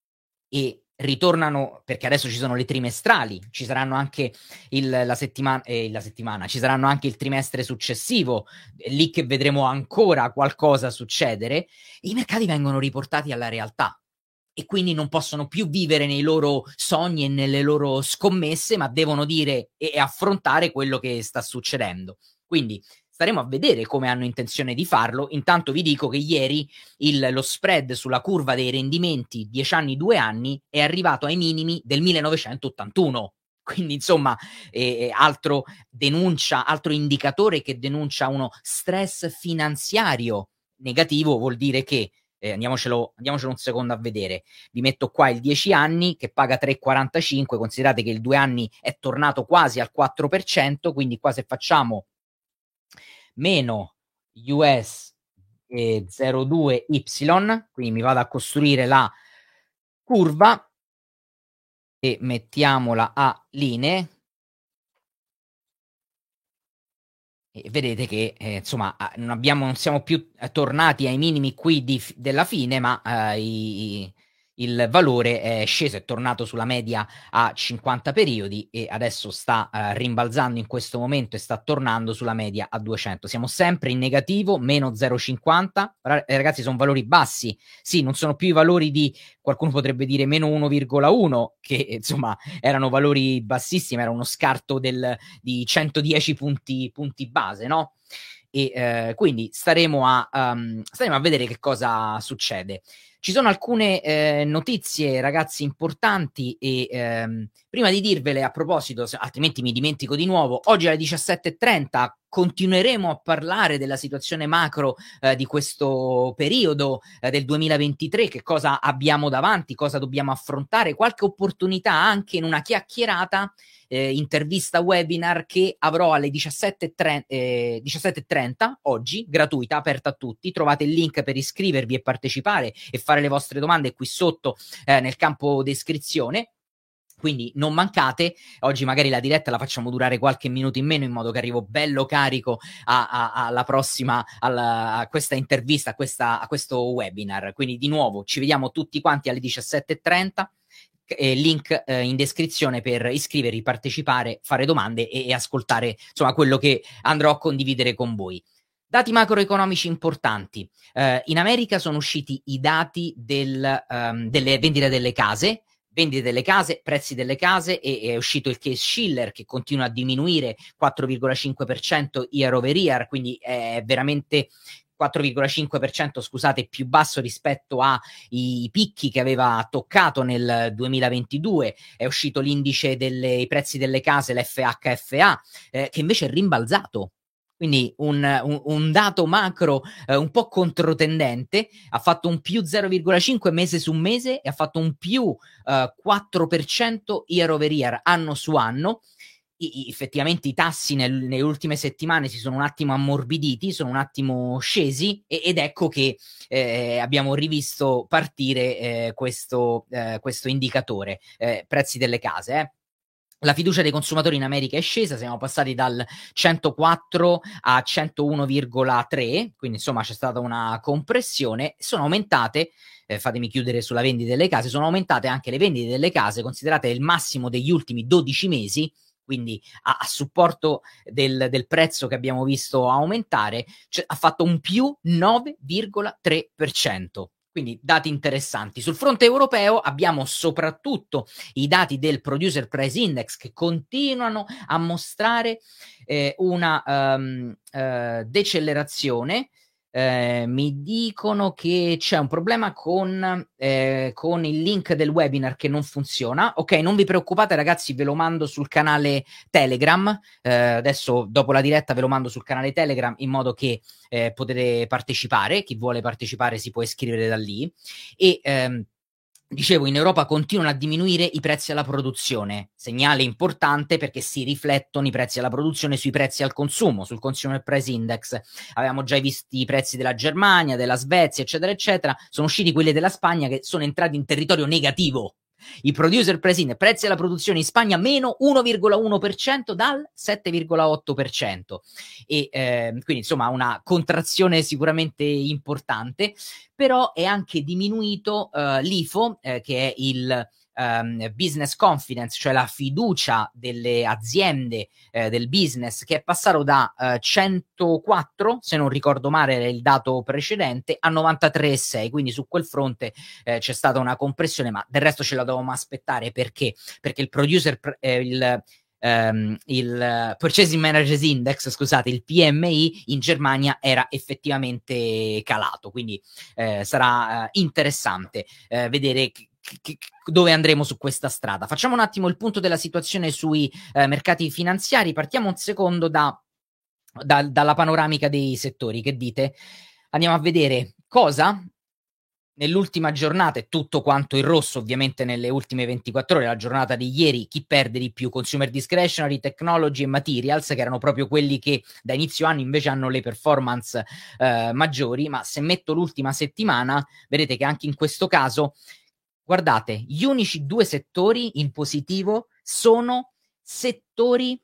e 0.48 0.84
ritornano 0.96 1.82
perché 1.84 2.06
adesso 2.06 2.30
ci 2.30 2.38
sono 2.38 2.54
le 2.54 2.64
trimestrali, 2.64 3.40
ci 3.50 3.66
saranno 3.66 3.94
anche 3.94 4.32
il, 4.70 4.88
la, 4.88 5.14
settima, 5.14 5.60
eh, 5.62 5.90
la 5.90 6.00
settimana, 6.00 6.46
ci 6.46 6.58
saranno 6.58 6.86
anche 6.86 7.06
il 7.06 7.16
trimestre 7.16 7.62
successivo, 7.62 8.46
lì 8.88 9.10
che 9.10 9.24
vedremo 9.24 9.64
ancora 9.64 10.32
qualcosa 10.32 10.88
succedere, 10.88 11.68
i 12.02 12.14
mercati 12.14 12.46
vengono 12.46 12.78
riportati 12.78 13.32
alla 13.32 13.48
realtà 13.48 14.00
e 14.52 14.64
quindi 14.66 14.94
non 14.94 15.08
possono 15.08 15.46
più 15.46 15.68
vivere 15.68 16.06
nei 16.06 16.22
loro 16.22 16.64
sogni 16.74 17.24
e 17.24 17.28
nelle 17.28 17.62
loro 17.62 18.02
scommesse, 18.02 18.76
ma 18.76 18.88
devono 18.88 19.24
dire 19.24 19.70
e, 19.76 19.98
affrontare 19.98 20.70
quello 20.70 20.98
che 20.98 21.22
sta 21.22 21.40
succedendo. 21.40 22.18
Quindi 22.44 22.82
staremo 23.08 23.40
a 23.40 23.46
vedere 23.46 23.84
come 23.84 24.08
hanno 24.08 24.24
intenzione 24.24 24.74
di 24.74 24.84
farlo. 24.84 25.28
Intanto 25.30 25.72
vi 25.72 25.82
dico 25.82 26.08
che 26.08 26.16
ieri 26.16 26.68
il, 26.98 27.28
lo 27.32 27.42
spread 27.42 27.92
sulla 27.92 28.20
curva 28.20 28.54
dei 28.54 28.70
rendimenti 28.70 29.48
10 29.50 29.74
anni, 29.74 29.96
2 29.96 30.16
anni 30.16 30.60
è 30.68 30.80
arrivato 30.80 31.26
ai 31.26 31.36
minimi 31.36 31.80
del 31.84 32.00
1981. 32.00 33.34
Quindi, 33.62 33.94
insomma, 33.94 34.36
eh, 34.70 35.10
altro 35.14 35.64
denuncia, 35.88 36.64
altro 36.64 36.92
indicatore 36.92 37.62
che 37.62 37.78
denuncia 37.78 38.26
uno 38.28 38.50
stress 38.62 39.30
finanziario 39.38 40.48
negativo 40.80 41.36
vuol 41.38 41.56
dire 41.56 41.82
che 41.84 42.10
eh, 42.40 42.52
andiamocelo, 42.52 43.12
andiamocelo 43.16 43.50
un 43.52 43.56
secondo 43.56 43.92
a 43.92 43.98
vedere. 43.98 44.42
Vi 44.72 44.80
metto 44.80 45.10
qua 45.10 45.28
il 45.28 45.40
10 45.40 45.72
anni 45.72 46.16
che 46.16 46.30
paga 46.30 46.58
3,45, 46.60 47.44
considerate 47.44 48.02
che 48.02 48.10
il 48.10 48.20
2 48.20 48.36
anni 48.36 48.68
è 48.80 48.96
tornato 48.98 49.44
quasi 49.44 49.78
al 49.78 49.92
4%, 49.96 50.92
quindi 50.92 51.18
qua 51.20 51.30
se 51.30 51.44
facciamo 51.46 52.06
meno 53.34 53.94
US 54.46 55.14
eh, 55.68 56.04
02Y, 56.08 57.66
quindi 57.70 57.92
mi 57.92 58.00
vado 58.00 58.18
a 58.18 58.26
costruire 58.26 58.86
la 58.86 59.10
curva 60.02 60.64
e 62.00 62.16
mettiamola 62.20 63.12
a 63.14 63.46
linee 63.50 64.19
E 67.52 67.68
vedete 67.70 68.06
che 68.06 68.34
eh, 68.38 68.54
insomma 68.56 68.96
non, 69.16 69.30
abbiamo, 69.30 69.64
non 69.64 69.74
siamo 69.74 70.02
più 70.02 70.30
tornati 70.52 71.06
ai 71.08 71.18
minimi 71.18 71.54
qui 71.54 71.82
di, 71.82 72.00
della 72.16 72.44
fine, 72.44 72.78
ma 72.78 73.02
eh, 73.34 73.40
i, 73.40 74.14
il 74.60 74.88
valore 74.90 75.40
è 75.40 75.64
sceso, 75.66 75.96
è 75.96 76.04
tornato 76.04 76.44
sulla 76.44 76.64
media 76.64 77.06
a 77.30 77.52
50 77.52 78.12
periodi 78.12 78.68
e 78.70 78.86
adesso 78.90 79.30
sta 79.30 79.70
uh, 79.72 79.78
rimbalzando 79.92 80.58
in 80.58 80.66
questo 80.66 80.98
momento 80.98 81.36
e 81.36 81.38
sta 81.38 81.58
tornando 81.58 82.12
sulla 82.12 82.34
media 82.34 82.68
a 82.70 82.78
200. 82.78 83.26
Siamo 83.26 83.46
sempre 83.46 83.90
in 83.90 83.98
negativo, 83.98 84.58
meno 84.58 84.90
0,50. 84.90 85.90
Eh, 86.26 86.36
ragazzi, 86.36 86.62
sono 86.62 86.76
valori 86.76 87.04
bassi. 87.04 87.56
Sì, 87.82 88.02
non 88.02 88.14
sono 88.14 88.34
più 88.34 88.48
i 88.48 88.52
valori 88.52 88.90
di 88.90 89.14
qualcuno 89.40 89.70
potrebbe 89.70 90.04
dire 90.06 90.26
meno 90.26 90.48
1,1, 90.48 91.46
che 91.60 91.74
insomma 91.74 92.36
erano 92.60 92.88
valori 92.88 93.42
bassissimi, 93.42 94.02
era 94.02 94.10
uno 94.10 94.24
scarto 94.24 94.78
del, 94.78 95.16
di 95.40 95.64
110 95.64 96.34
punti, 96.34 96.90
punti 96.92 97.28
base, 97.28 97.66
no? 97.66 97.94
E 98.50 98.72
eh, 98.74 99.12
quindi 99.14 99.48
staremo 99.52 100.06
a, 100.06 100.28
um, 100.32 100.82
staremo 100.84 101.16
a 101.16 101.20
vedere 101.20 101.46
che 101.46 101.58
cosa 101.58 102.18
succede. 102.20 102.82
Ci 103.22 103.32
sono 103.32 103.48
alcune 103.48 104.00
eh, 104.00 104.44
notizie, 104.46 105.20
ragazzi, 105.20 105.62
importanti 105.62 106.56
e 106.58 106.88
ehm, 106.90 107.48
prima 107.68 107.90
di 107.90 108.00
dirvele 108.00 108.42
a 108.42 108.48
proposito, 108.48 109.04
se, 109.04 109.18
altrimenti 109.20 109.60
mi 109.60 109.72
dimentico 109.72 110.16
di 110.16 110.24
nuovo, 110.24 110.58
oggi 110.64 110.86
alle 110.86 110.96
17.30 110.96 112.12
continueremo 112.30 113.10
a 113.10 113.20
parlare 113.22 113.76
della 113.76 113.96
situazione 113.96 114.46
macro 114.46 114.96
eh, 115.20 115.36
di 115.36 115.44
questo 115.44 116.32
periodo 116.34 117.02
eh, 117.20 117.28
del 117.28 117.44
2023, 117.44 118.28
che 118.28 118.42
cosa 118.42 118.80
abbiamo 118.80 119.28
davanti, 119.28 119.74
cosa 119.74 119.98
dobbiamo 119.98 120.32
affrontare, 120.32 120.94
qualche 120.94 121.26
opportunità 121.26 121.92
anche 121.92 122.38
in 122.38 122.44
una 122.44 122.62
chiacchierata 122.62 123.52
eh, 123.92 124.12
intervista 124.12 124.80
webinar 124.80 125.46
che 125.46 125.74
avrò 125.80 126.12
alle 126.12 126.28
17.30, 126.28 127.24
eh, 127.26 127.82
17.30 127.84 128.72
oggi, 128.82 129.26
gratuita, 129.28 129.76
aperta 129.76 130.10
a 130.10 130.12
tutti. 130.12 130.52
Trovate 130.52 130.84
il 130.84 130.92
link 130.92 131.24
per 131.24 131.36
iscrivervi 131.36 131.96
e 131.96 132.00
partecipare 132.00 132.72
e 132.90 132.98
fare 133.10 133.20
le 133.20 133.28
vostre 133.28 133.58
domande 133.58 133.92
qui 133.92 134.06
sotto 134.06 134.56
eh, 134.84 135.00
nel 135.00 135.16
campo 135.16 135.62
descrizione. 135.62 136.52
Quindi 137.20 137.52
non 137.56 137.74
mancate, 137.74 138.34
oggi 138.60 138.86
magari 138.86 139.10
la 139.10 139.20
diretta 139.20 139.50
la 139.50 139.58
facciamo 139.58 139.90
durare 139.90 140.16
qualche 140.16 140.48
minuto 140.48 140.78
in 140.78 140.86
meno 140.86 141.04
in 141.04 141.10
modo 141.10 141.30
che 141.30 141.36
arrivo 141.36 141.60
bello 141.60 142.06
carico 142.06 142.58
a, 142.84 143.10
a, 143.10 143.46
alla 143.46 143.62
prossima, 143.62 144.24
alla, 144.38 144.96
a 144.96 145.06
questa 145.08 145.34
intervista, 145.34 145.90
a, 145.90 145.94
questa, 145.94 146.40
a 146.40 146.46
questo 146.46 146.80
webinar. 146.92 147.52
Quindi 147.52 147.76
di 147.76 147.88
nuovo 147.88 148.24
ci 148.24 148.40
vediamo 148.40 148.70
tutti 148.70 149.02
quanti 149.02 149.28
alle 149.28 149.40
17.30 149.40 150.46
eh, 151.04 151.34
link 151.34 151.82
eh, 151.86 152.04
in 152.04 152.16
descrizione 152.16 152.80
per 152.80 153.04
iscrivervi, 153.04 153.60
partecipare, 153.60 154.40
fare 154.42 154.64
domande 154.64 155.06
e, 155.06 155.26
e 155.26 155.34
ascoltare 155.34 155.98
insomma 156.08 156.32
quello 156.32 156.56
che 156.56 156.82
andrò 157.02 157.32
a 157.32 157.38
condividere 157.38 157.92
con 157.92 158.14
voi. 158.14 158.42
Dati 158.90 159.12
macroeconomici 159.12 159.86
importanti. 159.86 160.68
Eh, 160.92 161.22
in 161.26 161.38
America 161.38 161.78
sono 161.78 161.96
usciti 161.96 162.42
i 162.46 162.58
dati 162.58 163.14
del, 163.16 163.84
um, 163.88 164.28
delle 164.28 164.58
vendite 164.58 164.88
delle 164.88 165.12
case, 165.12 165.62
vendite 165.90 166.22
delle 166.22 166.42
case, 166.42 166.80
prezzi 166.82 167.14
delle 167.14 167.36
case 167.36 167.78
e 167.78 168.00
è 168.02 168.16
uscito 168.16 168.48
il 168.48 168.58
case 168.58 168.74
Schiller 168.74 169.30
che 169.30 169.44
continua 169.44 169.84
a 169.84 169.90
diminuire 169.90 170.56
4,5% 170.76 172.26
year 172.30 172.52
over 172.52 172.76
year, 172.76 173.06
quindi 173.06 173.38
è 173.40 173.80
veramente 173.86 174.48
4,5% 175.00 176.20
scusate 176.20 176.66
più 176.66 176.84
basso 176.86 177.20
rispetto 177.20 177.80
ai 177.80 178.68
picchi 178.72 179.08
che 179.08 179.20
aveva 179.20 179.68
toccato 179.70 180.24
nel 180.24 180.72
2022 180.74 181.76
è 181.96 182.06
uscito 182.06 182.40
l'indice 182.40 182.96
dei 182.96 183.46
prezzi 183.46 183.78
delle 183.78 184.00
case 184.00 184.34
l'FHFA 184.34 185.40
eh, 185.70 185.88
che 185.92 186.00
invece 186.00 186.26
è 186.26 186.30
rimbalzato 186.30 187.12
quindi 187.60 187.92
un, 187.98 188.40
un, 188.42 188.62
un, 188.64 188.90
dato 188.90 189.26
macro 189.26 189.82
eh, 190.06 190.16
un 190.16 190.30
po' 190.30 190.48
controtendente, 190.48 191.68
ha 191.90 191.98
fatto 191.98 192.26
un 192.26 192.40
più 192.40 192.62
0,5 192.62 193.52
mese 193.52 193.78
su 193.78 193.92
mese 193.92 194.40
e 194.40 194.48
ha 194.48 194.52
fatto 194.52 194.78
un 194.78 194.94
più 194.94 195.36
eh, 195.66 195.92
4% 196.02 196.98
year 197.26 197.50
over 197.50 197.70
year, 197.70 198.00
anno 198.02 198.32
su 198.32 198.54
anno, 198.54 199.02
i, 199.58 199.90
effettivamente 199.90 200.48
i 200.48 200.54
tassi 200.54 200.94
nel, 200.94 201.12
nelle 201.12 201.42
ultime 201.42 201.76
settimane 201.76 202.28
si 202.28 202.38
sono 202.38 202.56
un 202.56 202.62
attimo 202.62 202.94
ammorbiditi, 202.94 203.72
sono 203.72 203.90
un 203.90 203.96
attimo 203.96 204.58
scesi 204.60 205.22
e, 205.26 205.42
ed 205.44 205.58
ecco 205.58 205.88
che 205.88 206.16
eh, 206.48 206.96
abbiamo 206.96 207.34
rivisto 207.34 208.06
partire 208.08 208.78
eh, 208.78 209.12
questo, 209.14 209.84
eh, 209.90 210.16
questo, 210.18 210.48
indicatore, 210.48 211.20
eh, 211.36 211.66
prezzi 211.68 211.98
delle 211.98 212.18
case. 212.18 212.72
La 213.42 213.54
fiducia 213.54 213.80
dei 213.80 213.90
consumatori 213.90 214.36
in 214.36 214.42
America 214.42 214.76
è 214.76 214.82
scesa, 214.82 215.16
siamo 215.16 215.38
passati 215.38 215.74
dal 215.74 216.04
104 216.32 217.40
a 217.62 217.78
101,3, 217.78 219.52
quindi 219.56 219.78
insomma 219.78 220.02
c'è 220.02 220.12
stata 220.12 220.40
una 220.40 220.78
compressione, 220.82 221.74
sono 221.78 222.02
aumentate 222.02 222.72
eh, 223.10 223.18
fatemi 223.18 223.48
chiudere 223.48 223.80
sulla 223.80 224.02
vendita 224.02 224.30
delle 224.30 224.46
case, 224.46 224.68
sono 224.68 224.84
aumentate 224.84 225.26
anche 225.26 225.50
le 225.50 225.58
vendite 225.58 225.88
delle 225.88 226.12
case, 226.12 226.42
considerate 226.42 226.86
il 226.88 227.00
massimo 227.00 227.48
degli 227.48 227.72
ultimi 227.72 228.06
12 228.06 228.46
mesi, 228.46 228.92
quindi 229.24 229.60
a, 229.82 229.96
a 230.00 230.04
supporto 230.04 230.82
del, 231.04 231.48
del, 231.50 231.66
prezzo 231.66 232.06
che 232.06 232.14
abbiamo 232.14 232.44
visto 232.44 232.88
aumentare, 232.88 233.66
cioè, 233.88 234.04
ha 234.06 234.14
fatto 234.14 234.44
un 234.44 234.60
più 234.60 234.96
9,3%. 235.04 237.24
Quindi 237.50 237.78
dati 237.82 238.08
interessanti. 238.08 238.80
Sul 238.80 238.94
fronte 238.94 239.24
europeo 239.24 239.78
abbiamo 239.78 240.24
soprattutto 240.24 241.26
i 241.54 241.66
dati 241.66 241.98
del 241.98 242.20
Producer 242.20 242.68
Price 242.68 242.98
Index 242.98 243.36
che 243.36 243.52
continuano 243.52 244.46
a 244.66 244.78
mostrare 244.78 245.60
eh, 246.04 246.34
una 246.38 246.82
um, 246.86 247.56
uh, 247.72 248.22
decelerazione 248.24 249.50
eh, 249.90 250.44
mi 250.46 250.82
dicono 250.82 251.52
che 251.52 251.96
c'è 251.98 252.16
un 252.16 252.28
problema 252.28 252.72
con, 252.72 253.48
eh, 253.56 254.12
con, 254.14 254.44
il 254.44 254.62
link 254.62 254.94
del 254.94 255.08
webinar 255.08 255.56
che 255.56 255.68
non 255.68 255.82
funziona. 255.82 256.52
Ok, 256.56 256.72
non 256.72 256.96
vi 256.96 257.04
preoccupate, 257.04 257.56
ragazzi, 257.56 257.94
ve 257.94 258.04
lo 258.04 258.14
mando 258.14 258.46
sul 258.46 258.68
canale 258.68 259.24
Telegram. 259.50 260.18
Eh, 260.42 260.52
adesso, 260.52 261.26
dopo 261.28 261.52
la 261.52 261.60
diretta, 261.60 261.94
ve 261.94 262.00
lo 262.02 262.08
mando 262.08 262.28
sul 262.28 262.44
canale 262.44 262.72
Telegram 262.72 263.14
in 263.18 263.30
modo 263.30 263.52
che 263.52 263.80
eh, 264.08 264.32
potete 264.32 264.86
partecipare. 264.86 265.62
Chi 265.62 265.76
vuole 265.76 266.00
partecipare 266.00 266.58
si 266.58 266.70
può 266.70 266.82
iscrivere 266.82 267.28
da 267.28 267.36
lì. 267.36 267.72
E 268.16 268.40
ehm, 268.42 268.84
Dicevo, 269.52 269.86
in 269.86 269.96
Europa 269.96 270.26
continuano 270.26 270.70
a 270.70 270.74
diminuire 270.74 271.24
i 271.24 271.40
prezzi 271.40 271.72
alla 271.72 271.82
produzione, 271.82 272.70
segnale 272.76 273.24
importante 273.24 273.96
perché 273.96 274.20
si 274.20 274.44
riflettono 274.44 275.08
i 275.08 275.10
prezzi 275.10 275.40
alla 275.40 275.48
produzione 275.48 275.96
sui 275.96 276.12
prezzi 276.12 276.44
al 276.44 276.52
consumo, 276.52 277.04
sul 277.04 277.18
Consumer 277.18 277.60
Price 277.64 277.90
Index. 277.90 278.40
Avevamo 278.74 279.02
già 279.02 279.18
visto 279.18 279.48
i 279.56 279.64
prezzi 279.64 279.96
della 279.96 280.14
Germania, 280.14 280.76
della 280.76 280.94
Svezia, 280.94 281.42
eccetera, 281.42 281.72
eccetera. 281.72 282.16
Sono 282.28 282.46
usciti 282.46 282.70
quelli 282.70 282.92
della 282.92 283.08
Spagna 283.08 283.48
che 283.48 283.58
sono 283.62 283.82
entrati 283.82 284.14
in 284.14 284.24
territorio 284.24 284.66
negativo 284.66 285.34
i 285.82 285.92
producer 285.92 286.38
price 286.38 286.60
in 286.60 286.74
prezzi 286.76 287.06
alla 287.06 287.16
produzione 287.16 287.58
in 287.58 287.64
Spagna 287.64 287.96
meno 287.96 288.36
1,1% 288.40 289.72
dal 289.72 290.08
7,8%. 290.16 291.78
E 292.26 292.48
eh, 292.50 292.90
quindi 292.90 293.22
insomma 293.22 293.48
una 293.48 293.80
contrazione 293.82 294.62
sicuramente 294.62 295.24
importante, 295.24 296.34
però 296.74 297.12
è 297.12 297.24
anche 297.24 297.62
diminuito 297.62 298.50
eh, 298.52 298.82
l'IFO, 298.82 299.38
eh, 299.40 299.60
che 299.60 299.88
è 299.88 299.94
il 299.96 300.48
um, 300.74 301.32
business 301.34 301.76
confidence, 301.76 302.36
cioè 302.38 302.52
la 302.52 302.66
fiducia 302.66 303.50
delle 303.54 304.04
aziende 304.04 304.88
eh, 305.10 305.28
del 305.30 305.48
business, 305.48 306.04
che 306.04 306.16
è 306.16 306.22
passato 306.22 306.62
da 306.62 306.92
eh, 306.98 307.18
104, 307.18 308.58
se 308.60 308.76
non 308.76 308.88
ricordo 308.88 309.30
male 309.30 309.54
era 309.54 309.66
il 309.66 309.82
dato 309.82 310.22
precedente, 310.22 310.96
a 310.98 311.10
93,6, 311.10 312.10
quindi 312.10 312.30
su 312.30 312.46
quel 312.48 312.64
fronte 312.64 313.12
eh, 313.44 313.58
c'è 313.58 313.72
stata 313.72 313.98
una 313.98 314.16
compressione, 314.16 314.70
ma 314.70 314.84
del 314.88 315.02
resto 315.02 315.24
ce 315.24 315.34
la 315.34 315.44
dovevamo 315.44 315.72
aspettare. 315.72 316.32
Perché? 316.32 316.74
Perché 317.00 317.22
il 317.22 317.28
producer, 317.28 317.78
eh, 318.00 318.20
il 318.20 318.62
Um, 319.02 319.56
il 319.64 320.36
Purchasing 320.36 320.78
Managers 320.78 321.22
Index, 321.22 321.70
scusate, 321.70 322.10
il 322.10 322.22
PMI 322.22 323.04
in 323.06 323.18
Germania 323.18 323.78
era 323.80 324.06
effettivamente 324.10 325.40
calato, 325.42 325.90
quindi 325.90 326.20
eh, 326.54 326.84
sarà 326.84 327.44
uh, 327.44 327.48
interessante 327.52 328.44
uh, 328.68 328.90
vedere 328.90 329.32
dove 330.24 330.52
andremo 330.52 330.84
su 330.84 330.96
questa 330.96 331.28
strada. 331.28 331.66
Facciamo 331.66 331.94
un 331.94 332.00
attimo 332.00 332.28
il 332.28 332.36
punto 332.36 332.60
della 332.60 332.76
situazione 332.76 333.30
sui 333.30 333.70
eh, 333.92 334.06
mercati 334.06 334.50
finanziari. 334.50 335.12
Partiamo 335.12 335.48
un 335.48 335.56
secondo 335.56 336.08
da, 336.08 336.38
da, 337.24 337.42
dalla 337.42 337.74
panoramica 337.74 338.28
dei 338.28 338.56
settori. 338.56 339.02
Che 339.02 339.16
dite? 339.16 339.54
Andiamo 340.10 340.34
a 340.34 340.40
vedere 340.40 340.94
cosa 341.06 341.62
nell'ultima 342.60 343.10
giornata 343.10 343.58
è 343.58 343.68
tutto 343.68 344.02
quanto 344.02 344.36
in 344.36 344.44
rosso, 344.44 344.78
ovviamente 344.78 345.24
nelle 345.24 345.48
ultime 345.48 345.86
24 345.86 346.36
ore, 346.36 346.46
la 346.46 346.56
giornata 346.56 346.94
di 346.94 347.10
ieri, 347.10 347.48
chi 347.48 347.64
perde 347.66 347.98
di 347.98 348.12
più? 348.12 348.28
Consumer 348.28 348.68
discretionary, 348.68 349.40
technology 349.40 350.02
e 350.02 350.06
materials, 350.06 350.66
che 350.68 350.80
erano 350.80 350.98
proprio 350.98 351.26
quelli 351.26 351.58
che 351.58 351.82
da 352.02 352.12
inizio 352.12 352.46
anno 352.46 352.60
invece 352.60 352.90
hanno 352.90 353.08
le 353.08 353.22
performance 353.22 354.04
eh, 354.38 354.72
maggiori, 354.74 355.28
ma 355.28 355.42
se 355.42 355.60
metto 355.60 355.94
l'ultima 355.94 356.32
settimana, 356.32 357.04
vedete 357.28 357.56
che 357.56 357.64
anche 357.64 357.86
in 357.86 357.94
questo 357.94 358.26
caso 358.28 358.74
Guardate, 359.50 360.04
gli 360.06 360.22
unici 360.22 360.64
due 360.64 360.84
settori 360.84 361.58
in 361.58 361.72
positivo 361.72 362.50
sono 362.62 363.32
settori 363.60 364.62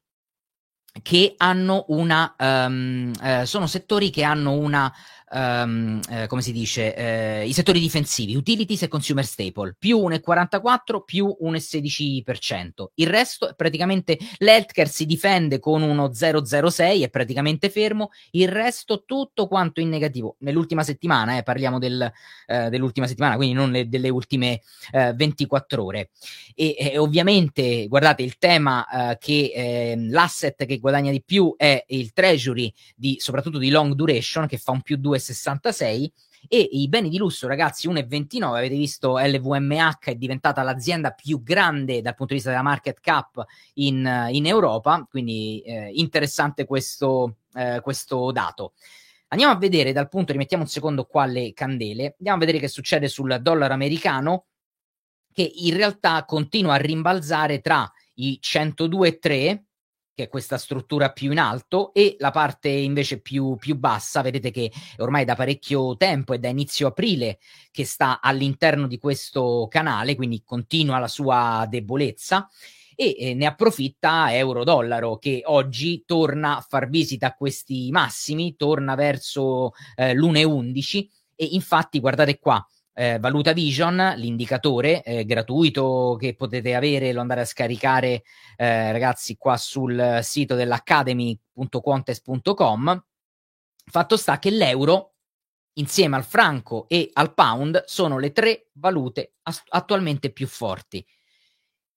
che 1.03 1.35
hanno 1.39 1.87
una 1.89 2.37
um, 2.39 3.13
eh, 3.21 3.47
sono 3.47 3.67
settori 3.67 4.11
che 4.11 4.23
hanno 4.23 4.53
una 4.53 4.95
um, 5.33 6.01
eh, 6.09 6.27
come 6.27 6.43
si 6.43 6.53
dice, 6.53 6.95
eh, 6.95 7.47
i 7.47 7.53
settori 7.53 7.81
difensivi, 7.81 8.37
utilities 8.37 8.83
e 8.83 8.89
consumer 8.89 9.25
staple, 9.25 9.75
più 9.79 9.99
1,44 9.99 11.03
più 11.05 11.37
1,16%. 11.41 12.91
Il 12.95 13.09
resto 13.09 13.49
è 13.49 13.55
praticamente 13.55 14.19
l'healthcare 14.39 14.89
si 14.89 15.07
difende 15.07 15.59
con 15.59 15.83
uno 15.83 16.09
0,06, 16.09 17.03
è 17.03 17.11
praticamente 17.11 17.71
fermo, 17.71 18.11
il 18.33 18.49
resto 18.49 19.05
tutto 19.05 19.47
quanto 19.47 19.81
in 19.81 19.89
negativo. 19.89 20.37
Nell'ultima 20.41 20.83
settimana, 20.83 21.39
eh, 21.39 21.43
parliamo 21.43 21.79
del, 21.79 22.11
eh, 22.47 22.69
dell'ultima 22.69 23.07
settimana, 23.07 23.37
quindi 23.37 23.55
non 23.55 23.71
le, 23.71 23.89
delle 23.89 24.09
ultime 24.09 24.61
24 24.93 25.81
eh, 25.81 25.85
ore. 25.85 26.11
E, 26.55 26.77
e, 26.79 26.99
ovviamente, 26.99 27.87
guardate, 27.89 28.23
il 28.23 28.39
tema 28.39 29.11
eh, 29.11 29.19
che 29.19 29.53
ehm, 29.55 30.11
l'asset 30.11 30.65
che 30.65 30.79
guadagna 30.79 31.11
di 31.11 31.23
più 31.23 31.55
è 31.57 31.85
il 31.89 32.13
treasury, 32.13 32.73
di, 32.95 33.17
soprattutto 33.19 33.59
di 33.59 33.71
long 33.71 33.95
duration, 33.95 34.47
che 34.47 34.59
fa 34.59 34.73
un 34.73 34.83
più 34.83 34.97
2 34.97 35.16
2,66 35.17 36.09
e 36.49 36.69
i 36.73 36.89
beni 36.89 37.09
di 37.09 37.19
lusso, 37.19 37.49
ragazzi, 37.49 37.89
1,29. 37.89 38.57
Avete 38.57 38.77
visto 38.77 39.19
LVMH 39.19 39.99
è 40.05 40.15
diventata 40.15 40.63
l'azienda 40.63 41.11
più 41.11 41.43
grande 41.43 42.03
dal 42.03 42.15
punto 42.15 42.33
di 42.33 42.35
vista 42.35 42.51
della 42.51 42.63
market 42.63 43.01
cap 43.01 43.45
in, 43.75 44.29
in 44.31 44.47
Europa, 44.47 45.07
quindi 45.09 45.61
eh, 45.63 45.91
interessante 45.95 46.65
questo, 46.65 47.39
eh, 47.55 47.81
questo 47.83 48.31
dato. 48.33 48.75
Andiamo 49.29 49.53
a 49.53 49.59
vedere 49.59 49.93
dal 49.93 50.09
punto, 50.09 50.33
rimettiamo 50.33 50.63
un 50.63 50.69
secondo 50.69 51.05
qua 51.05 51.27
le 51.27 51.53
candele, 51.53 52.15
andiamo 52.19 52.37
a 52.37 52.41
vedere 52.41 52.61
che 52.61 52.69
succede 52.69 53.09
sul 53.09 53.39
dollaro 53.41 53.75
americano, 53.75 54.47
che 55.33 55.51
in 55.53 55.77
realtà 55.77 56.25
continua 56.25 56.75
a 56.75 56.79
rimbalzare 56.79 57.61
tra 57.61 57.91
i 58.15 58.39
102,3 58.41 59.63
che 60.17 60.25
è 60.25 60.29
questa 60.31 60.57
struttura 60.57 61.13
più 61.13 61.31
in 61.31 61.39
alto, 61.39 61.93
e 61.93 62.17
la 62.19 62.31
parte 62.31 62.71
invece 62.71 63.21
più, 63.21 63.57
più 63.57 63.77
bassa, 63.77 64.23
vedete 64.23 64.51
che 64.51 64.73
ormai 64.97 65.27
da 65.27 65.35
parecchio 65.35 65.95
tempo, 65.99 66.33
è 66.33 66.39
da 66.39 66.49
inizio 66.49 66.87
aprile, 66.87 67.39
che 67.71 67.85
sta 67.85 68.21
all'interno 68.23 68.87
di 68.87 68.99
questo 68.99 69.67
canale, 69.69 70.17
quindi 70.17 70.43
continua 70.43 70.99
la 70.99 71.07
sua 71.07 71.67
debolezza 71.69 72.49
e 72.95 73.15
eh, 73.19 73.35
ne 73.35 73.45
approfitta 73.45 74.35
euro-dollaro 74.35 75.19
che 75.19 75.43
oggi 75.45 76.05
torna 76.07 76.57
a 76.57 76.61
far 76.67 76.89
visita 76.89 77.27
a 77.27 77.35
questi 77.35 77.91
massimi, 77.91 78.57
torna 78.57 78.95
verso 78.95 79.73
eh, 79.97 80.15
l'1,11 80.15 81.07
e 81.35 81.45
infatti 81.51 82.01
guardate 82.01 82.39
qua, 82.39 82.67
eh, 82.99 83.19
Valuta 83.19 83.53
Vision, 83.53 84.15
l'indicatore 84.17 85.03
eh, 85.03 85.27
gratuito 85.27 86.17
che 86.19 86.35
potete 86.35 86.75
avere, 86.75 87.13
lo 87.13 87.21
andare 87.21 87.43
a 87.43 87.45
scaricare 87.45 88.23
eh, 88.57 88.91
ragazzi 88.91 89.37
qua 89.37 89.59
sul 89.59 90.21
sito 90.23 90.55
dell'academy.contest.com. 90.55 93.05
Fatto 93.89 94.17
sta 94.17 94.39
che 94.39 94.51
l'euro 94.51 95.13
insieme 95.75 96.17
al 96.17 96.25
franco 96.25 96.89
e 96.89 97.11
al 97.13 97.35
pound 97.35 97.85
sono 97.85 98.19
le 98.19 98.33
tre 98.33 98.69
valute 98.73 99.35
as- 99.43 99.63
attualmente 99.69 100.33
più 100.33 100.47
forti. 100.47 101.07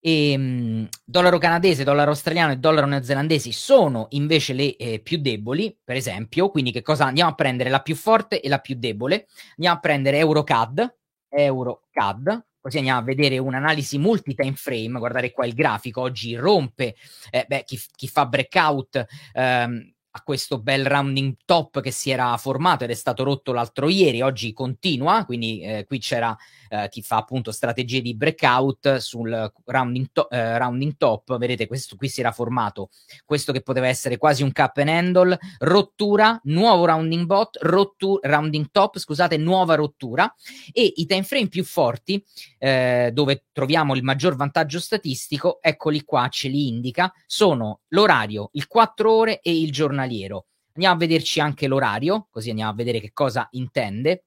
E, 0.02 0.32
ehm, 0.32 0.42
mh, 0.42 0.88
dollaro 1.04 1.38
canadese, 1.38 1.84
dollaro 1.84 2.12
australiano 2.12 2.52
e 2.52 2.58
dollaro 2.58 2.88
neozelandesi 2.88 3.52
sono 3.52 4.08
invece 4.12 4.54
le 4.54 4.76
eh, 4.78 5.00
più 5.00 5.18
deboli, 5.18 5.78
per 5.84 5.96
esempio, 5.96 6.50
quindi 6.50 6.72
che 6.72 6.82
cosa 6.82 7.06
andiamo 7.06 7.32
a 7.32 7.36
prendere? 7.36 7.70
La 7.70 7.82
più 7.82 7.96
forte 7.96 8.42
e 8.42 8.50
la 8.50 8.60
più 8.60 8.76
debole. 8.78 9.28
Andiamo 9.52 9.78
a 9.78 9.80
prendere 9.80 10.18
EuroCAD, 10.20 10.96
EuroCAD, 11.30 12.46
così 12.62 12.78
andiamo 12.78 13.00
a 13.00 13.04
vedere 13.04 13.38
un'analisi 13.38 13.98
multi-time 13.98 14.54
frame, 14.54 15.00
guardare 15.00 15.32
qua 15.32 15.46
il 15.46 15.54
grafico, 15.54 16.02
oggi 16.02 16.36
rompe, 16.36 16.96
eh, 17.30 17.46
beh, 17.48 17.64
chi, 17.66 17.80
chi, 17.96 18.08
fa 18.08 18.26
breakout 18.26 19.06
ehm, 19.34 19.94
a 20.12 20.22
questo 20.24 20.60
bel 20.60 20.86
rounding 20.86 21.36
top 21.46 21.82
che 21.82 21.92
si 21.92 22.10
era 22.10 22.36
formato 22.38 22.84
ed 22.84 22.90
è 22.90 22.96
stato 22.96 23.24
rotto 23.24 23.52
l'altro 23.52 23.90
ieri, 23.90 24.22
oggi 24.22 24.54
continua, 24.54 25.24
quindi 25.26 25.62
eh, 25.62 25.86
qui 25.86 26.00
c'era 26.00 26.36
eh, 26.70 26.88
chi 26.90 27.02
fa 27.02 27.18
appunto 27.18 27.52
strategie 27.52 28.02
di 28.02 28.16
breakout 28.16 28.98
sul 28.98 29.52
rounding, 29.66 30.08
to- 30.12 30.30
eh, 30.30 30.58
rounding, 30.58 30.96
top, 30.98 31.38
vedete 31.38 31.68
questo 31.68 31.96
qui 31.96 32.10
si 32.10 32.22
era 32.22 32.32
formato, 32.32 32.90
questo 33.26 33.52
che 33.52 33.62
poteva 33.62 33.88
essere 33.88 34.18
quasi 34.18 34.44
un 34.44 34.52
cap 34.52 34.78
and 34.78 34.90
handle, 34.90 35.38
rottura, 35.60 36.40
nuovo 36.46 36.86
rounding 36.86 37.26
bot, 37.26 37.58
rottu- 37.62 38.20
rounding 38.24 38.70
top, 38.72 38.98
scusate, 38.98 39.38
nuova 39.38 39.76
rottura. 39.76 40.34
E 40.72 40.92
i 40.96 41.06
time 41.06 41.24
frame 41.24 41.48
più 41.48 41.64
forti 41.64 42.24
eh, 42.58 43.12
dove 43.14 43.46
troviamo 43.52 43.96
il 43.96 44.04
maggior 44.04 44.36
vantaggio 44.36 44.80
statistico, 44.80 45.60
eccoli 45.62 46.04
qua, 46.04 46.28
ce 46.30 46.48
li 46.48 46.68
indica, 46.68 47.12
sono 47.26 47.82
l'orario, 47.90 48.50
il 48.54 48.68
4 48.68 49.12
ore 49.12 49.40
e 49.42 49.60
il 49.60 49.72
giornaliero. 50.00 50.46
Andiamo 50.74 50.96
a 50.96 50.98
vederci 50.98 51.40
anche 51.40 51.68
l'orario, 51.68 52.28
così 52.32 52.50
andiamo 52.50 52.72
a 52.72 52.76
vedere 52.76 53.00
che 53.00 53.12
cosa 53.12 53.48
intende. 53.52 54.24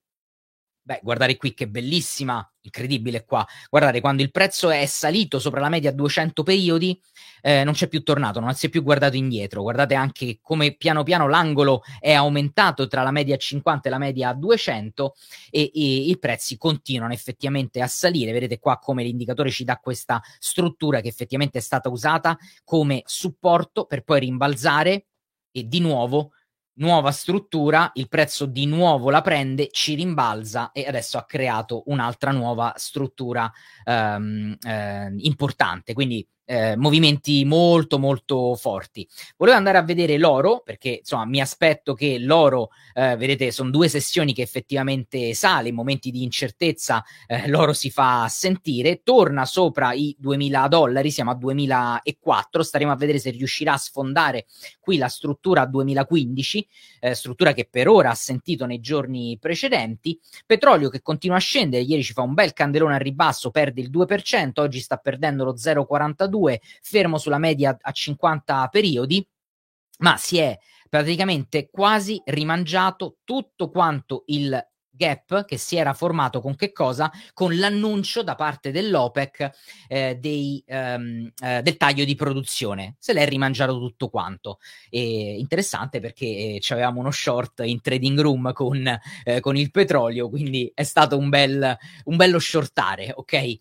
Beh, 0.84 0.98
guardate 1.00 1.36
qui 1.36 1.54
che 1.54 1.68
bellissima, 1.68 2.44
incredibile 2.62 3.24
qua. 3.24 3.46
Guardate, 3.70 4.00
quando 4.00 4.20
il 4.20 4.32
prezzo 4.32 4.68
è 4.68 4.84
salito 4.86 5.38
sopra 5.38 5.60
la 5.60 5.68
media 5.68 5.90
a 5.90 5.92
200 5.92 6.42
periodi, 6.42 7.00
eh, 7.40 7.62
non 7.62 7.72
c'è 7.72 7.86
più 7.86 8.02
tornato, 8.02 8.40
non 8.40 8.52
si 8.54 8.66
è 8.66 8.68
più 8.68 8.82
guardato 8.82 9.14
indietro. 9.16 9.62
Guardate 9.62 9.94
anche 9.94 10.40
come 10.42 10.74
piano 10.74 11.04
piano 11.04 11.28
l'angolo 11.28 11.82
è 12.00 12.12
aumentato 12.12 12.88
tra 12.88 13.04
la 13.04 13.12
media 13.12 13.36
a 13.36 13.38
50 13.38 13.86
e 13.86 13.90
la 13.92 13.98
media 13.98 14.30
a 14.30 14.34
200 14.34 15.14
e, 15.50 15.70
e 15.72 15.94
i 16.08 16.18
prezzi 16.18 16.58
continuano 16.58 17.12
effettivamente 17.12 17.80
a 17.80 17.86
salire. 17.86 18.32
Vedete 18.32 18.58
qua 18.58 18.78
come 18.78 19.04
l'indicatore 19.04 19.50
ci 19.50 19.62
dà 19.62 19.76
questa 19.76 20.20
struttura 20.40 21.00
che 21.00 21.08
effettivamente 21.08 21.58
è 21.58 21.62
stata 21.62 21.88
usata 21.88 22.36
come 22.64 23.02
supporto 23.06 23.84
per 23.84 24.02
poi 24.02 24.18
rimbalzare 24.18 25.06
e 25.52 25.68
di 25.68 25.80
nuovo 25.80 26.32
nuova 26.74 27.10
struttura, 27.12 27.90
il 27.94 28.08
prezzo 28.08 28.46
di 28.46 28.66
nuovo 28.66 29.10
la 29.10 29.20
prende, 29.20 29.68
ci 29.70 29.94
rimbalza 29.94 30.72
e 30.72 30.86
adesso 30.86 31.18
ha 31.18 31.24
creato 31.24 31.82
un'altra 31.86 32.30
nuova 32.30 32.72
struttura 32.76 33.50
ehm, 33.84 34.56
eh, 34.60 35.12
importante. 35.18 35.92
Quindi 35.92 36.26
eh, 36.52 36.76
movimenti 36.76 37.46
molto 37.46 37.98
molto 37.98 38.54
forti. 38.56 39.08
Volevo 39.38 39.56
andare 39.56 39.78
a 39.78 39.82
vedere 39.82 40.18
l'oro 40.18 40.60
perché 40.62 40.98
insomma 40.98 41.24
mi 41.24 41.40
aspetto 41.40 41.94
che 41.94 42.18
l'oro, 42.18 42.68
eh, 42.92 43.16
vedete, 43.16 43.50
sono 43.50 43.70
due 43.70 43.88
sessioni 43.88 44.34
che 44.34 44.42
effettivamente 44.42 45.32
sale, 45.32 45.70
in 45.70 45.74
momenti 45.74 46.10
di 46.10 46.22
incertezza 46.22 47.02
eh, 47.26 47.48
l'oro 47.48 47.72
si 47.72 47.90
fa 47.90 48.26
sentire, 48.28 49.00
torna 49.02 49.46
sopra 49.46 49.94
i 49.94 50.14
2000 50.18 50.68
dollari, 50.68 51.10
siamo 51.10 51.30
a 51.30 51.34
2004, 51.36 52.62
staremo 52.62 52.92
a 52.92 52.96
vedere 52.96 53.18
se 53.18 53.30
riuscirà 53.30 53.72
a 53.72 53.78
sfondare 53.78 54.44
qui 54.78 54.98
la 54.98 55.08
struttura 55.08 55.64
2015, 55.64 56.68
eh, 57.00 57.14
struttura 57.14 57.54
che 57.54 57.66
per 57.70 57.88
ora 57.88 58.10
ha 58.10 58.14
sentito 58.14 58.66
nei 58.66 58.80
giorni 58.80 59.38
precedenti, 59.40 60.20
petrolio 60.44 60.90
che 60.90 61.00
continua 61.00 61.36
a 61.38 61.40
scendere, 61.40 61.82
ieri 61.82 62.02
ci 62.02 62.12
fa 62.12 62.20
un 62.20 62.34
bel 62.34 62.52
candelone 62.52 62.96
a 62.96 62.98
ribasso, 62.98 63.50
perde 63.50 63.80
il 63.80 63.90
2%, 63.90 64.60
oggi 64.60 64.80
sta 64.80 64.98
perdendo 64.98 65.44
lo 65.44 65.54
0,42 65.54 66.40
fermo 66.82 67.18
sulla 67.18 67.38
media 67.38 67.76
a 67.80 67.90
50 67.90 68.68
periodi, 68.68 69.26
ma 69.98 70.16
si 70.16 70.38
è 70.38 70.58
praticamente 70.88 71.70
quasi 71.70 72.20
rimangiato 72.24 73.18
tutto 73.24 73.70
quanto 73.70 74.24
il 74.26 74.62
gap 74.94 75.46
che 75.46 75.56
si 75.56 75.76
era 75.76 75.94
formato 75.94 76.40
con 76.40 76.54
che 76.54 76.70
cosa? 76.70 77.10
Con 77.32 77.58
l'annuncio 77.58 78.22
da 78.22 78.34
parte 78.34 78.70
dell'OPEC 78.70 79.50
eh, 79.88 80.16
dei, 80.20 80.62
um, 80.66 81.32
eh, 81.42 81.62
del 81.62 81.76
taglio 81.76 82.04
di 82.04 82.14
produzione. 82.14 82.96
Se 82.98 83.12
l'è 83.12 83.26
rimangiato 83.26 83.78
tutto 83.78 84.08
quanto. 84.08 84.58
E 84.90 85.38
interessante 85.38 85.98
perché 86.00 86.26
eh, 86.26 86.62
avevamo 86.68 87.00
uno 87.00 87.10
short 87.10 87.62
in 87.64 87.80
trading 87.80 88.20
room 88.20 88.52
con, 88.52 88.86
eh, 89.24 89.40
con 89.40 89.56
il 89.56 89.70
petrolio, 89.70 90.28
quindi 90.28 90.70
è 90.74 90.82
stato 90.82 91.16
un, 91.16 91.28
bel, 91.28 91.76
un 92.04 92.16
bello 92.16 92.38
shortare, 92.38 93.12
ok? 93.14 93.54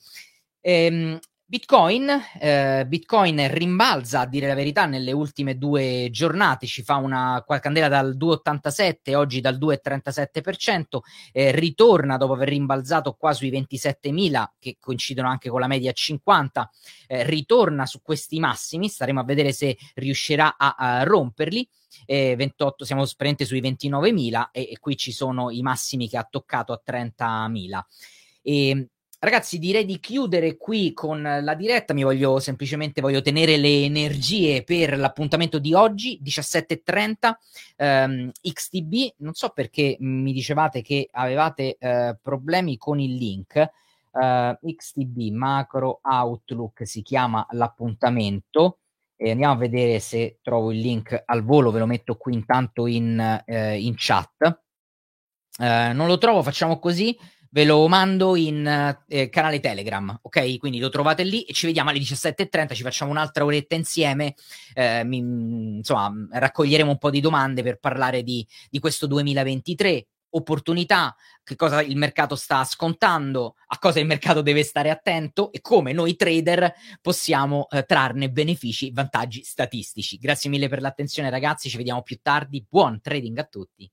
Ehm, 0.60 1.18
Bitcoin, 1.52 2.10
eh, 2.40 2.86
Bitcoin 2.88 3.46
rimbalza 3.54 4.22
a 4.22 4.26
dire 4.26 4.48
la 4.48 4.54
verità 4.54 4.86
nelle 4.86 5.12
ultime 5.12 5.58
due 5.58 6.08
giornate, 6.10 6.66
ci 6.66 6.82
fa 6.82 6.96
una 6.96 7.44
candela 7.60 7.90
dal 7.90 8.16
2,87, 8.16 9.16
oggi 9.16 9.42
dal 9.42 9.58
2,37%, 9.58 11.02
eh, 11.34 11.52
ritorna 11.52 12.16
dopo 12.16 12.32
aver 12.32 12.48
rimbalzato 12.48 13.16
qua 13.16 13.34
sui 13.34 13.52
27.000 13.52 14.46
che 14.60 14.78
coincidono 14.80 15.28
anche 15.28 15.50
con 15.50 15.60
la 15.60 15.68
media 15.68 15.92
50, 15.92 16.72
eh, 17.08 17.26
ritorna 17.26 17.86
su 17.86 18.02
questi 18.02 18.40
massimi, 18.40 18.88
staremo 18.88 19.20
a 19.20 19.26
vedere 19.26 19.52
se 19.52 19.78
riuscirà 19.96 20.56
a, 20.56 20.76
a 20.78 21.04
romperli. 21.04 21.68
28, 22.06 22.86
siamo 22.86 23.02
praticamente 23.02 23.44
sui 23.44 23.60
29.000 23.60 24.52
e, 24.54 24.70
e 24.72 24.80
qui 24.80 24.96
ci 24.96 25.12
sono 25.12 25.50
i 25.50 25.62
massimi 25.62 26.08
che 26.08 26.18
ha 26.18 26.26
toccato 26.30 26.72
a 26.72 26.82
30.000. 26.82 27.80
E, 28.42 28.88
Ragazzi, 29.24 29.60
direi 29.60 29.86
di 29.86 30.00
chiudere 30.00 30.58
qui 30.58 30.94
con 30.94 31.22
la 31.22 31.54
diretta. 31.54 31.94
Mi 31.94 32.02
voglio 32.02 32.40
semplicemente 32.40 33.02
voglio 33.02 33.22
tenere 33.22 33.56
le 33.58 33.84
energie 33.84 34.64
per 34.64 34.98
l'appuntamento 34.98 35.60
di 35.60 35.76
oggi, 35.76 36.20
17.30 36.24 37.32
ehm, 37.76 38.32
XTB. 38.42 38.94
Non 39.18 39.36
so 39.36 39.50
perché 39.50 39.96
mi 40.00 40.34
dicevate 40.34 40.82
che 40.82 41.08
avevate 41.12 41.78
eh, 41.78 42.18
problemi 42.20 42.78
con 42.78 43.00
il 43.00 43.14
link. 43.14 43.70
Uh, 44.14 44.58
XTB 44.60 45.30
Macro 45.32 46.00
Outlook 46.02 46.88
si 46.88 47.04
chiama 47.04 47.46
l'appuntamento. 47.52 48.80
E 49.16 49.30
andiamo 49.30 49.54
a 49.54 49.58
vedere 49.58 50.00
se 50.00 50.40
trovo 50.42 50.72
il 50.72 50.80
link 50.80 51.22
al 51.28 51.44
volo, 51.44 51.70
ve 51.70 51.78
lo 51.78 51.86
metto 51.86 52.16
qui 52.16 52.34
intanto 52.34 52.88
in, 52.88 53.44
eh, 53.46 53.78
in 53.80 53.94
chat. 53.96 54.62
Uh, 55.60 55.94
non 55.94 56.08
lo 56.08 56.18
trovo, 56.18 56.42
facciamo 56.42 56.80
così 56.80 57.16
ve 57.54 57.66
lo 57.66 57.88
mando 57.88 58.36
in 58.36 58.66
eh, 59.08 59.30
canale 59.30 59.60
Telegram, 59.60 60.18
ok? 60.22 60.58
Quindi 60.58 60.80
lo 60.80 60.90
trovate 60.90 61.24
lì 61.24 61.44
e 61.44 61.54
ci 61.54 61.66
vediamo 61.66 61.90
alle 61.90 62.00
17.30, 62.00 62.74
ci 62.74 62.84
facciamo 62.84 63.12
un'altra 63.12 63.44
oretta 63.44 63.76
insieme, 63.76 64.36
eh, 64.74 65.04
mi, 65.04 65.18
insomma, 65.18 66.12
raccoglieremo 66.32 66.92
un 66.92 66.98
po' 66.98 67.10
di 67.10 67.20
domande 67.20 67.62
per 67.62 67.78
parlare 67.78 68.24
di, 68.24 68.46
di 68.70 68.80
questo 68.80 69.06
2023, 69.06 70.08
opportunità, 70.34 71.14
che 71.44 71.58
cosa 71.58 71.82
il 71.82 71.98
mercato 71.98 72.36
sta 72.36 72.64
scontando, 72.64 73.56
a 73.68 73.78
cosa 73.80 74.00
il 74.00 74.06
mercato 74.06 74.42
deve 74.42 74.64
stare 74.64 74.90
attento 74.90 75.52
e 75.52 75.60
come 75.60 75.92
noi 75.92 76.16
trader 76.16 76.74
possiamo 77.02 77.68
eh, 77.70 77.84
trarne 77.84 78.30
benefici, 78.30 78.92
vantaggi 78.92 79.44
statistici. 79.44 80.18
Grazie 80.18 80.50
mille 80.50 80.70
per 80.70 80.80
l'attenzione 80.80 81.30
ragazzi, 81.30 81.70
ci 81.70 81.76
vediamo 81.76 82.02
più 82.02 82.18
tardi, 82.22 82.66
buon 82.68 83.02
trading 83.02 83.38
a 83.40 83.44
tutti. 83.44 83.92